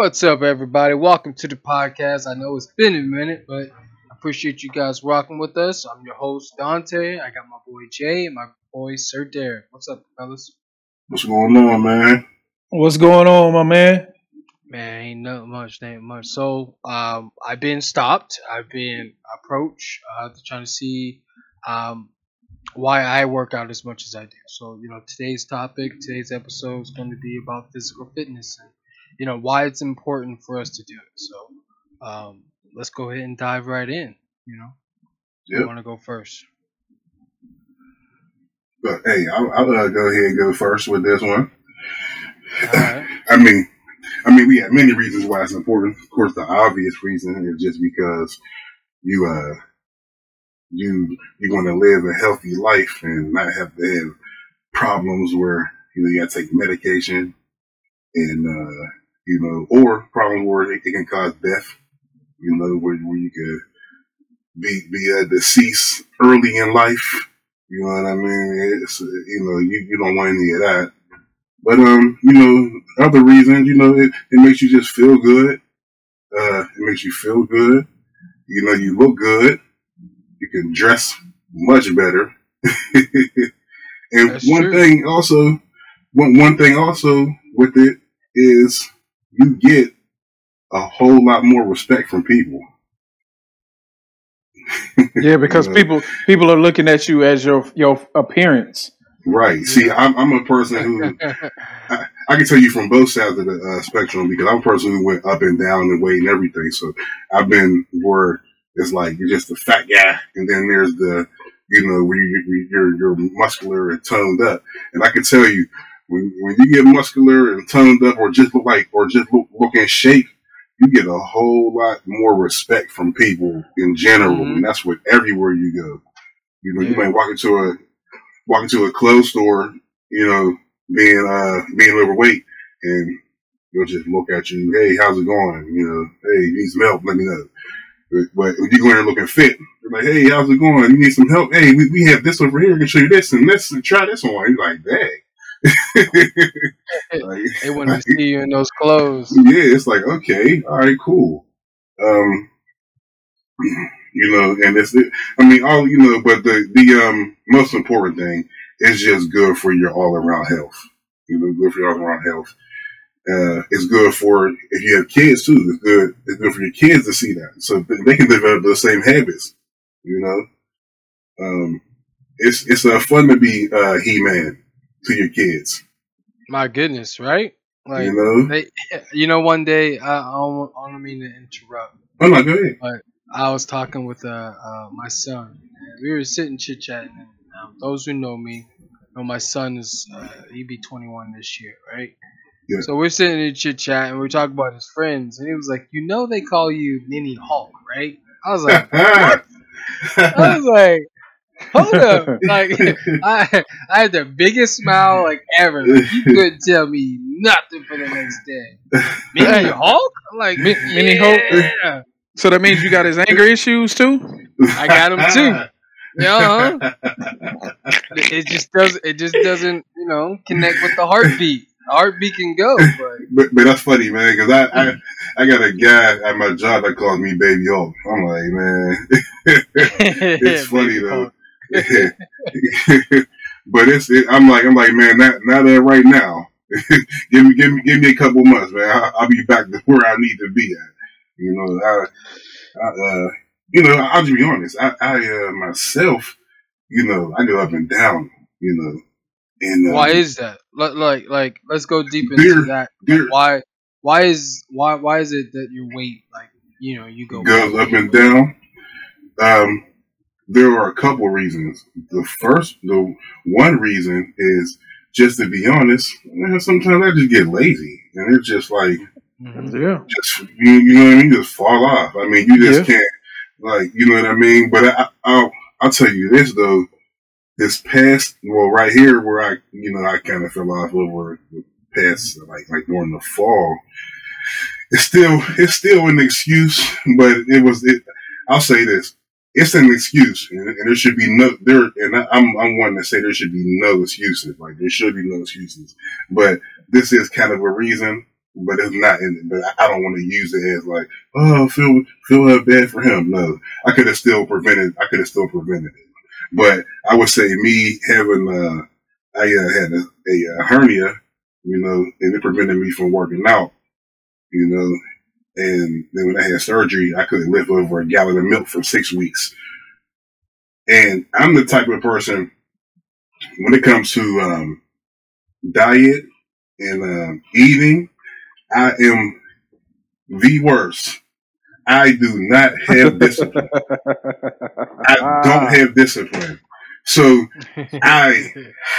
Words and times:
What's 0.00 0.22
up, 0.22 0.42
everybody? 0.42 0.94
Welcome 0.94 1.34
to 1.38 1.48
the 1.48 1.56
podcast. 1.56 2.28
I 2.28 2.34
know 2.34 2.54
it's 2.54 2.68
been 2.76 2.94
a 2.94 3.02
minute, 3.02 3.46
but 3.48 3.64
I 3.64 4.12
appreciate 4.12 4.62
you 4.62 4.70
guys 4.70 5.02
rocking 5.02 5.40
with 5.40 5.56
us. 5.56 5.86
I'm 5.86 6.06
your 6.06 6.14
host, 6.14 6.54
Dante. 6.56 7.18
I 7.18 7.30
got 7.30 7.48
my 7.50 7.56
boy 7.66 7.80
Jay 7.90 8.26
and 8.26 8.34
my 8.36 8.46
boy 8.72 8.94
Sir 8.94 9.24
Derek. 9.24 9.64
What's 9.72 9.88
up, 9.88 10.04
fellas? 10.16 10.52
What's 11.08 11.24
going 11.24 11.56
on, 11.56 11.82
man? 11.82 12.24
What's 12.68 12.96
going 12.96 13.26
on, 13.26 13.52
my 13.52 13.64
man? 13.64 14.06
Man, 14.68 15.02
ain't 15.02 15.20
nothing 15.22 15.50
much, 15.50 15.82
ain't 15.82 16.00
much. 16.00 16.28
So, 16.28 16.76
um, 16.84 17.32
I've 17.44 17.58
been 17.58 17.80
stopped. 17.80 18.38
I've 18.48 18.68
been 18.68 19.14
approached 19.42 20.02
uh, 20.16 20.28
trying 20.46 20.62
to 20.62 20.70
see 20.70 21.22
um, 21.66 22.10
why 22.74 23.02
I 23.02 23.24
work 23.24 23.52
out 23.52 23.68
as 23.68 23.84
much 23.84 24.04
as 24.04 24.14
I 24.14 24.26
do. 24.26 24.36
So, 24.46 24.78
you 24.80 24.90
know, 24.90 25.00
today's 25.04 25.44
topic, 25.44 25.94
today's 26.00 26.30
episode 26.30 26.82
is 26.82 26.90
going 26.92 27.10
to 27.10 27.16
be 27.16 27.40
about 27.42 27.72
physical 27.72 28.12
fitness 28.14 28.58
and, 28.60 28.70
you 29.18 29.26
know, 29.26 29.38
why 29.38 29.66
it's 29.66 29.82
important 29.82 30.42
for 30.44 30.60
us 30.60 30.70
to 30.78 30.84
do 30.84 30.94
it. 30.94 31.20
So, 31.20 32.06
um, 32.06 32.44
let's 32.74 32.90
go 32.90 33.10
ahead 33.10 33.24
and 33.24 33.38
dive 33.38 33.66
right 33.66 33.88
in. 33.88 34.16
You 34.46 34.58
know, 34.58 34.70
Yep. 35.48 35.60
you 35.60 35.66
want 35.66 35.78
to 35.78 35.84
go 35.84 35.96
first? 35.98 36.44
But 38.82 39.02
hey, 39.04 39.26
I'll, 39.32 39.50
I'll 39.52 39.70
uh, 39.76 39.88
go 39.88 40.08
ahead 40.10 40.24
and 40.24 40.38
go 40.38 40.52
first 40.54 40.88
with 40.88 41.04
this 41.04 41.22
one. 41.22 41.50
Right. 42.62 43.08
I 43.30 43.36
mean, 43.36 43.68
I 44.26 44.30
mean, 44.34 44.48
we 44.48 44.58
have 44.58 44.72
many 44.72 44.92
reasons 44.94 45.26
why 45.26 45.42
it's 45.42 45.54
important. 45.54 45.96
Of 46.02 46.10
course, 46.10 46.34
the 46.34 46.42
obvious 46.42 47.02
reason 47.02 47.46
is 47.54 47.62
just 47.62 47.80
because 47.82 48.40
you 49.02 49.26
uh 49.26 49.54
you 50.70 51.16
you 51.40 51.54
want 51.54 51.66
to 51.66 51.74
live 51.74 52.04
a 52.04 52.18
healthy 52.20 52.54
life 52.56 53.00
and 53.02 53.32
not 53.32 53.52
have 53.54 53.74
to 53.76 53.94
have 54.00 54.14
problems 54.74 55.34
where 55.34 55.72
you 55.96 56.02
know 56.02 56.10
you 56.10 56.20
got 56.20 56.30
to 56.30 56.40
take 56.42 56.50
medication 56.52 57.34
and 58.14 58.46
uh 58.46 58.88
you 59.28 59.40
know 59.42 59.66
or 59.70 60.08
problems 60.12 60.48
where 60.48 60.72
it, 60.72 60.82
it 60.84 60.92
can 60.92 61.06
cause 61.06 61.34
death. 61.34 61.68
You 62.40 62.56
know 62.56 62.78
where 62.78 62.96
where 62.96 63.18
you 63.18 63.30
could 63.30 63.60
be 64.62 64.82
be 64.90 65.14
uh, 65.20 65.24
deceased 65.28 66.04
early 66.22 66.56
in 66.58 66.74
life. 66.74 67.28
You 67.70 67.82
know 67.84 68.02
what 68.02 68.10
I 68.12 68.14
mean? 68.14 68.80
It's, 68.82 69.00
you 69.00 69.40
know, 69.42 69.58
you, 69.58 69.86
you 69.90 69.98
don't 69.98 70.16
want 70.16 70.30
any 70.30 70.52
of 70.52 70.60
that. 70.60 70.92
But, 71.62 71.80
um, 71.80 72.18
you 72.22 72.32
know, 72.32 73.04
other 73.06 73.24
reasons, 73.24 73.68
you 73.68 73.76
know, 73.76 73.94
it, 73.96 74.10
it 74.30 74.40
makes 74.40 74.62
you 74.62 74.70
just 74.70 74.90
feel 74.92 75.18
good. 75.18 75.60
Uh, 76.38 76.60
it 76.62 76.68
makes 76.78 77.04
you 77.04 77.12
feel 77.12 77.44
good. 77.44 77.86
You 78.48 78.62
know, 78.64 78.72
you 78.74 78.98
look 78.98 79.16
good. 79.18 79.60
You 80.40 80.48
can 80.50 80.72
dress 80.74 81.16
much 81.52 81.94
better. 81.96 82.34
and 84.12 84.30
That's 84.30 84.48
one 84.48 84.62
true. 84.62 84.72
thing 84.72 85.06
also, 85.06 85.60
one, 86.12 86.36
one 86.38 86.56
thing 86.56 86.76
also 86.78 87.26
with 87.56 87.76
it 87.76 87.98
is 88.34 88.88
you 89.38 89.56
get 89.56 89.92
a 90.72 90.80
whole 90.80 91.24
lot 91.24 91.44
more 91.44 91.66
respect 91.66 92.10
from 92.10 92.24
people. 92.24 92.60
Yeah, 95.14 95.36
because 95.36 95.68
know? 95.68 95.74
people 95.74 96.02
people 96.26 96.50
are 96.50 96.60
looking 96.60 96.88
at 96.88 97.08
you 97.08 97.24
as 97.24 97.44
your 97.44 97.64
your 97.74 98.06
appearance. 98.14 98.92
Right. 99.26 99.64
See, 99.64 99.90
I'm, 99.90 100.16
I'm 100.16 100.32
a 100.32 100.44
person 100.44 100.78
who 100.82 101.16
I 102.28 102.36
can 102.36 102.46
tell 102.46 102.58
you 102.58 102.70
from 102.70 102.88
both 102.88 103.10
sides 103.10 103.38
of 103.38 103.46
the 103.46 103.78
uh, 103.78 103.82
spectrum 103.82 104.28
because 104.28 104.46
I'm 104.46 104.58
a 104.58 104.62
person 104.62 104.90
who 104.90 105.04
went 105.06 105.24
up 105.24 105.42
and 105.42 105.58
down 105.58 105.82
and 105.82 106.02
weight 106.02 106.20
and 106.20 106.28
everything. 106.28 106.70
So 106.70 106.92
I've 107.32 107.48
been 107.48 107.86
where 108.02 108.40
it's 108.76 108.92
like 108.92 109.18
you're 109.18 109.28
just 109.28 109.50
a 109.50 109.56
fat 109.56 109.86
guy, 109.88 110.18
and 110.36 110.48
then 110.48 110.68
there's 110.68 110.94
the 110.96 111.26
you 111.70 111.86
know 111.86 112.04
where 112.04 112.18
you, 112.18 112.68
you're 112.70 112.96
you're 112.96 113.16
muscular 113.16 113.90
and 113.90 114.04
toned 114.04 114.42
up. 114.42 114.62
And 114.92 115.02
I 115.02 115.10
can 115.10 115.22
tell 115.22 115.48
you 115.48 115.66
when 116.08 116.32
when 116.40 116.56
you 116.58 116.72
get 116.74 116.84
muscular 116.84 117.54
and 117.54 117.68
toned 117.68 118.02
up, 118.04 118.18
or 118.18 118.30
just 118.30 118.54
look 118.54 118.64
like, 118.64 118.88
or 118.92 119.06
just 119.06 119.32
look, 119.32 119.46
look 119.58 119.74
in 119.74 119.86
shape, 119.86 120.26
you 120.80 120.88
get 120.88 121.06
a 121.06 121.18
whole 121.18 121.74
lot 121.76 122.00
more 122.06 122.34
respect 122.36 122.90
from 122.90 123.12
people 123.14 123.64
in 123.78 123.94
general, 123.96 124.36
Mhm. 124.38 124.56
and 124.56 124.64
that's 124.64 124.84
with 124.84 124.98
everywhere 125.10 125.52
you 125.52 125.72
go. 125.74 126.02
You 126.62 126.74
know, 126.74 126.82
you 126.82 126.90
Yeah. 126.90 126.96
might 127.04 127.14
walk 127.14 127.30
into 127.30 127.56
a 127.58 127.76
walk 128.46 128.62
into 128.64 128.84
a 128.86 128.92
clothes 128.92 129.30
store, 129.30 129.74
you 130.10 130.26
know, 130.26 130.56
being 130.94 131.26
uh 131.28 131.62
being 131.76 131.96
overweight, 131.96 132.44
and 132.82 133.18
they'll 133.72 133.84
just 133.84 134.08
look 134.08 134.30
at 134.30 134.50
you, 134.50 134.72
hey, 134.72 134.96
how's 134.96 135.18
it 135.18 135.26
going? 135.26 135.66
You 135.74 135.86
know, 135.86 136.10
hey, 136.24 136.46
you 136.46 136.54
need 136.54 136.68
some 136.70 136.82
help? 136.82 137.02
Let 137.04 137.16
me 137.16 137.24
know. 137.24 137.44
But, 138.10 138.24
but 138.34 138.54
when 138.58 138.70
you 138.70 138.78
go 138.78 138.86
in 138.86 138.94
there 138.96 139.04
looking 139.04 139.26
fit, 139.26 139.58
they're 139.82 139.90
like, 140.00 140.04
hey, 140.10 140.30
how's 140.30 140.48
it 140.48 140.56
going? 140.58 140.90
You 140.90 140.98
need 140.98 141.10
some 141.12 141.28
help? 141.28 141.52
Hey, 141.52 141.72
we, 141.74 141.90
we 141.90 142.04
have 142.04 142.24
this 142.24 142.40
over 142.40 142.58
here. 142.60 142.74
I 142.74 142.78
can 142.78 142.86
show 142.86 143.00
you 143.00 143.08
this 143.08 143.32
and 143.34 143.48
this, 143.48 143.70
and 143.72 143.84
try 143.84 144.06
this 144.06 144.24
on. 144.24 144.30
You're 144.32 144.56
like, 144.58 144.82
dang. 144.82 145.10
like, 147.20 147.42
They 147.62 147.70
want 147.70 147.90
to 147.90 148.02
see 148.02 148.24
you 148.30 148.40
in 148.40 148.50
those 148.50 148.70
clothes. 148.70 149.32
yeah, 149.36 149.74
it's 149.74 149.86
like 149.86 150.02
okay, 150.02 150.62
all 150.62 150.78
right, 150.78 150.96
cool. 151.00 151.46
Um, 152.02 152.50
you 154.14 154.30
know, 154.32 154.52
and 154.64 154.76
it's 154.76 154.94
I 155.38 155.48
mean, 155.48 155.64
all 155.64 155.88
you 155.88 155.98
know, 155.98 156.22
but 156.22 156.42
the 156.44 156.68
the 156.74 157.06
um 157.06 157.36
most 157.48 157.74
important 157.74 158.18
thing 158.18 158.48
is 158.80 159.00
just 159.00 159.32
good 159.32 159.56
for 159.58 159.72
your 159.72 159.92
all 159.92 160.16
around 160.16 160.46
health. 160.46 160.80
You 161.28 161.38
know, 161.38 161.52
good 161.52 161.72
for 161.72 161.80
your 161.80 161.90
all 161.92 161.98
around 162.00 162.22
health. 162.24 162.54
Uh, 163.30 163.62
it's 163.70 163.86
good 163.86 164.14
for 164.14 164.48
if 164.48 164.82
you 164.82 164.96
have 164.98 165.08
kids 165.08 165.44
too. 165.44 165.56
It's 165.70 165.82
good. 165.84 166.14
It's 166.26 166.40
good 166.40 166.54
for 166.54 166.62
your 166.62 166.72
kids 166.72 167.06
to 167.06 167.12
see 167.12 167.34
that, 167.34 167.54
so 167.58 167.84
they 168.06 168.16
can 168.16 168.28
develop 168.28 168.62
the 168.64 168.76
same 168.76 169.02
habits. 169.02 169.54
You 170.04 170.20
know, 170.20 171.46
um, 171.46 171.80
it's 172.38 172.66
it's 172.68 172.86
uh, 172.86 173.00
fun 173.00 173.28
to 173.28 173.36
be 173.36 173.68
uh, 173.72 173.98
he 174.04 174.22
man 174.22 174.62
to 175.08 175.14
your 175.16 175.28
kids. 175.30 175.82
My 176.48 176.68
goodness, 176.68 177.20
right? 177.20 177.54
Like, 177.86 178.04
you 178.04 178.12
know, 178.12 178.48
they, 178.48 178.66
you 179.12 179.26
know, 179.26 179.40
one 179.40 179.64
day 179.64 179.98
I, 179.98 180.20
I 180.20 180.32
don't, 180.32 180.72
I 180.78 180.90
don't 180.90 181.02
mean 181.02 181.20
to 181.20 181.26
interrupt. 181.26 181.96
oh 182.20 182.28
no, 182.28 182.42
go 182.42 182.52
ahead. 182.52 183.00
I 183.34 183.50
was 183.50 183.66
talking 183.66 184.06
with 184.06 184.24
uh, 184.24 184.28
uh, 184.28 184.88
my 184.92 185.08
son. 185.08 185.58
And 185.80 186.02
we 186.02 186.10
were 186.10 186.24
sitting 186.24 186.56
chit 186.56 186.80
chatting. 186.80 187.28
Um, 187.60 187.76
those 187.80 188.06
who 188.06 188.14
know 188.14 188.36
me 188.36 188.66
know 189.18 189.24
my 189.24 189.38
son 189.38 189.76
is 189.78 190.08
uh, 190.14 190.28
he 190.52 190.64
be 190.64 190.78
21 190.78 191.34
this 191.36 191.60
year, 191.60 191.74
right? 191.92 192.10
Yeah. 192.68 192.80
So 192.82 192.96
we're 192.96 193.08
sitting 193.08 193.40
in 193.40 193.54
chit 193.54 193.78
chat 193.78 194.10
and 194.10 194.18
we're 194.18 194.28
talking 194.28 194.52
about 194.52 194.74
his 194.74 194.88
friends, 194.94 195.38
and 195.38 195.48
he 195.48 195.54
was 195.54 195.68
like, 195.68 195.88
"You 195.90 196.06
know, 196.06 196.26
they 196.26 196.42
call 196.42 196.70
you 196.70 197.02
Mini 197.08 197.34
Hulk, 197.34 197.72
right?" 197.96 198.18
I 198.44 198.52
was 198.52 198.62
like, 198.62 198.92
"What?" 198.92 199.44
I 200.18 200.56
was 200.56 200.64
like, 200.64 201.02
"Hold 201.72 201.98
up!" 202.00 202.30
Like, 202.42 202.72
I 203.22 203.64
I 203.90 204.00
had 204.00 204.12
the 204.12 204.24
biggest 204.24 204.76
smile 204.76 205.22
like 205.24 205.42
ever. 205.58 205.86
Like, 205.86 206.10
you 206.12 206.24
couldn't 206.24 206.60
tell 206.66 206.86
me 206.86 207.18
nothing 207.20 207.84
for 207.84 207.96
the 207.96 208.06
next 208.08 208.40
day. 208.46 208.78
Mini 209.34 209.68
Hulk? 209.68 210.12
Like, 210.38 210.58
Mi- 210.58 210.76
Mini 210.94 211.16
Hulk? 211.16 211.40
So 212.36 212.50
that 212.50 212.60
means 212.60 212.82
you 212.82 212.90
got 212.90 213.06
his 213.06 213.18
anger 213.18 213.44
issues 213.44 213.94
too. 213.94 214.48
I 214.76 214.88
got 214.88 215.12
him 215.12 215.24
too. 215.32 215.64
Yeah, 216.18 216.78
huh? 216.80 216.92
it 218.30 218.46
just 218.46 218.72
doesn't 218.72 219.04
It 219.04 219.14
just 219.14 219.40
doesn't, 219.42 219.86
you 219.96 220.06
know, 220.06 220.38
connect 220.46 220.82
with 220.82 220.96
the 220.96 221.06
heartbeat. 221.06 221.62
The 221.86 221.92
heartbeat 221.92 222.34
can 222.34 222.54
go, 222.56 222.76
but 222.98 223.18
But, 223.30 223.54
but 223.54 223.64
that's 223.64 223.80
funny, 223.80 224.10
man, 224.10 224.32
because 224.36 224.50
I, 224.50 224.64
I 224.90 224.94
I 225.36 225.46
got 225.46 225.62
a 225.62 225.72
guy 225.72 226.18
at 226.28 226.36
my 226.36 226.54
job 226.54 226.84
that 226.84 226.96
calls 226.96 227.20
me 227.20 227.34
Baby 227.34 227.64
Hulk. 227.68 227.94
I'm 228.10 228.24
like, 228.24 228.44
man, 228.44 229.08
it's 230.40 230.62
funny 230.62 230.98
though. 230.98 231.30
But 233.70 233.88
it's 233.88 234.10
it, 234.10 234.24
I'm 234.30 234.48
like 234.48 234.64
I'm 234.64 234.74
like, 234.74 234.92
man, 234.94 235.18
not 235.18 235.40
not 235.44 235.64
that 235.66 235.82
right 235.82 236.04
now. 236.04 236.46
give 237.30 237.44
me 237.44 237.54
give 237.54 237.72
me 237.72 237.82
give 237.84 238.00
me 238.00 238.10
a 238.10 238.14
couple 238.14 238.42
months, 238.44 238.72
man. 238.72 238.88
I, 238.88 239.10
I'll 239.14 239.28
be 239.28 239.42
back 239.44 239.66
to 239.70 239.82
where 239.84 240.06
I 240.06 240.16
need 240.18 240.36
to 240.38 240.50
be 240.54 240.72
at. 240.74 240.90
You 241.36 241.52
know, 241.52 241.78
I, 241.86 242.06
I 242.82 242.88
uh, 242.88 243.28
you 243.74 243.82
know, 243.82 243.94
I'll 243.96 244.22
just 244.22 244.34
be 244.36 244.42
honest. 244.42 244.76
I, 244.80 244.94
I 245.00 245.16
uh, 245.16 245.52
myself, 245.52 246.34
you 246.88 247.04
know, 247.04 247.34
I 247.36 247.44
go 247.44 247.60
up 247.60 247.72
and 247.72 247.88
down. 247.90 248.30
You 248.60 248.74
know, 248.74 249.00
and 249.60 249.90
uh, 249.90 249.94
Why 249.96 250.08
is 250.10 250.36
that? 250.36 250.58
Like, 250.74 250.94
like, 250.94 251.28
like, 251.28 251.60
let's 251.68 251.84
go 251.86 252.02
deep 252.02 252.30
into 252.32 252.42
Dear- 252.42 252.66
that. 252.66 252.90
dear- 253.04 253.28
Why, 253.28 253.60
why 254.00 254.22
is 254.22 254.64
why 254.70 254.94
why 254.94 255.18
is 255.20 255.32
it 255.32 255.52
that 255.52 255.68
your 255.70 255.88
weight, 255.94 256.22
like, 256.32 256.48
you 256.80 256.98
know, 256.98 257.06
you 257.06 257.28
go 257.28 257.42
goes 257.42 257.74
up 257.74 257.92
and 257.92 258.10
down. 258.10 258.56
Um, 259.42 259.84
there 260.48 260.72
are 260.72 260.88
a 260.88 260.94
couple 260.94 261.28
reasons. 261.28 261.84
The 262.10 262.24
first, 262.40 262.78
the 262.82 263.14
one 263.44 263.76
reason 263.78 264.34
is 264.38 264.78
just 265.12 265.38
to 265.38 265.48
be 265.48 265.66
honest. 265.66 266.12
Man, 266.24 266.58
sometimes 266.60 267.04
I 267.04 267.10
just 267.12 267.30
get 267.30 267.48
lazy, 267.48 268.02
and 268.14 268.34
it's 268.36 268.48
just 268.48 268.70
like. 268.70 268.98
Yeah. 269.40 270.02
just 270.08 270.50
you, 270.58 270.72
you 270.72 270.94
know 270.94 271.04
what 271.04 271.12
I 271.12 271.22
mean. 271.22 271.32
Just 271.32 271.54
fall 271.54 271.86
off. 271.86 272.16
I 272.16 272.26
mean, 272.26 272.48
you 272.48 272.60
just 272.60 272.84
can't 272.84 273.06
like 273.60 273.90
you 273.94 274.06
know 274.06 274.16
what 274.16 274.26
I 274.26 274.34
mean. 274.34 274.68
But 274.70 274.84
I, 274.84 275.08
I'll 275.24 275.52
I'll 275.80 275.90
tell 275.90 276.12
you 276.12 276.28
this 276.30 276.54
though. 276.54 276.86
This 277.56 277.80
past 277.80 278.36
well, 278.44 278.70
right 278.70 278.92
here 278.92 279.20
where 279.20 279.40
I 279.40 279.56
you 279.72 279.92
know 279.92 280.08
I 280.08 280.18
kind 280.18 280.44
of 280.44 280.52
fell 280.52 280.70
off 280.72 280.94
over 280.94 281.40
the 281.52 281.64
past 281.94 282.38
like 282.48 282.68
like 282.68 282.86
during 282.86 283.12
the 283.12 283.20
fall. 283.20 283.78
It's 284.90 285.04
still 285.04 285.40
it's 285.58 285.74
still 285.74 286.08
an 286.08 286.18
excuse, 286.18 286.78
but 287.16 287.36
it 287.48 287.62
was 287.62 287.84
it. 287.84 288.02
I'll 288.48 288.60
say 288.60 288.84
this: 288.84 289.14
it's 289.60 289.74
an 289.74 289.90
excuse, 289.92 290.48
and, 290.50 290.68
and 290.68 290.88
there 290.88 290.94
should 290.94 291.16
be 291.16 291.28
no 291.36 291.50
there. 291.62 291.90
And 291.96 292.16
I, 292.16 292.26
I'm 292.32 292.56
I'm 292.58 292.78
one 292.78 292.96
to 292.96 293.04
say 293.04 293.20
there 293.20 293.32
should 293.34 293.52
be 293.52 293.64
no 293.82 294.02
excuses. 294.02 294.58
Like 294.58 294.78
there 294.78 294.90
should 294.90 295.14
be 295.14 295.24
no 295.24 295.42
excuses, 295.42 295.96
but 296.30 296.60
this 296.88 297.12
is 297.12 297.28
kind 297.28 297.52
of 297.52 297.60
a 297.60 297.70
reason. 297.70 298.26
but 298.56 298.78
it's 298.80 298.94
not. 298.94 299.20
But 299.50 299.62
I 299.78 299.88
don't 299.88 300.02
want 300.02 300.16
to 300.16 300.22
use 300.24 300.52
it 300.54 300.78
as 300.78 300.86
like, 300.86 301.08
oh, 301.36 301.68
feel 301.68 302.02
feel 302.28 302.64
bad 302.64 302.90
for 302.90 303.02
him. 303.02 303.30
No, 303.30 303.58
I 303.86 303.92
could 303.92 304.06
have 304.06 304.16
still 304.18 304.46
prevented. 304.46 304.96
I 305.00 305.06
could 305.10 305.20
have 305.20 305.28
still 305.28 305.48
prevented 305.48 305.92
it. 305.94 306.06
But 306.52 306.84
I 307.10 307.16
would 307.16 307.28
say 307.28 307.48
me 307.56 307.98
having, 308.08 308.48
uh, 308.48 309.40
I 309.40 309.44
uh, 309.44 309.68
had 309.80 309.92
a, 309.92 310.02
a 310.60 310.64
hernia, 310.64 311.14
you 311.64 311.78
know, 311.78 312.06
and 312.20 312.34
it 312.34 312.42
prevented 312.42 312.78
me 312.78 312.90
from 312.90 313.12
working 313.12 313.44
out, 313.46 313.72
you 314.52 314.66
know. 314.68 314.98
And 315.58 316.06
then 316.14 316.28
when 316.28 316.38
I 316.38 316.44
had 316.44 316.62
surgery, 316.62 317.14
I 317.16 317.26
couldn't 317.26 317.52
live 317.52 317.70
over 317.70 318.00
a 318.00 318.06
gallon 318.06 318.38
of 318.38 318.44
milk 318.44 318.68
for 318.68 318.84
six 318.84 319.12
weeks. 319.12 319.54
And 320.88 321.26
I'm 321.34 321.54
the 321.54 321.64
type 321.66 321.88
of 321.88 322.00
person 322.00 322.52
when 323.58 323.74
it 323.74 323.82
comes 323.82 324.12
to 324.12 324.40
um, 324.40 324.82
diet 325.72 326.24
and 326.78 327.02
um, 327.02 327.42
eating, 327.54 328.08
I 328.72 328.92
am 329.02 329.40
the 330.28 330.60
worst. 330.62 331.20
I 331.86 332.12
do 332.12 332.34
not 332.48 332.72
have 332.86 333.18
discipline. 333.20 333.68
I 335.06 335.40
don't 335.42 335.74
have 335.74 335.94
discipline. 335.94 336.60
So 337.04 337.46
I 338.02 338.52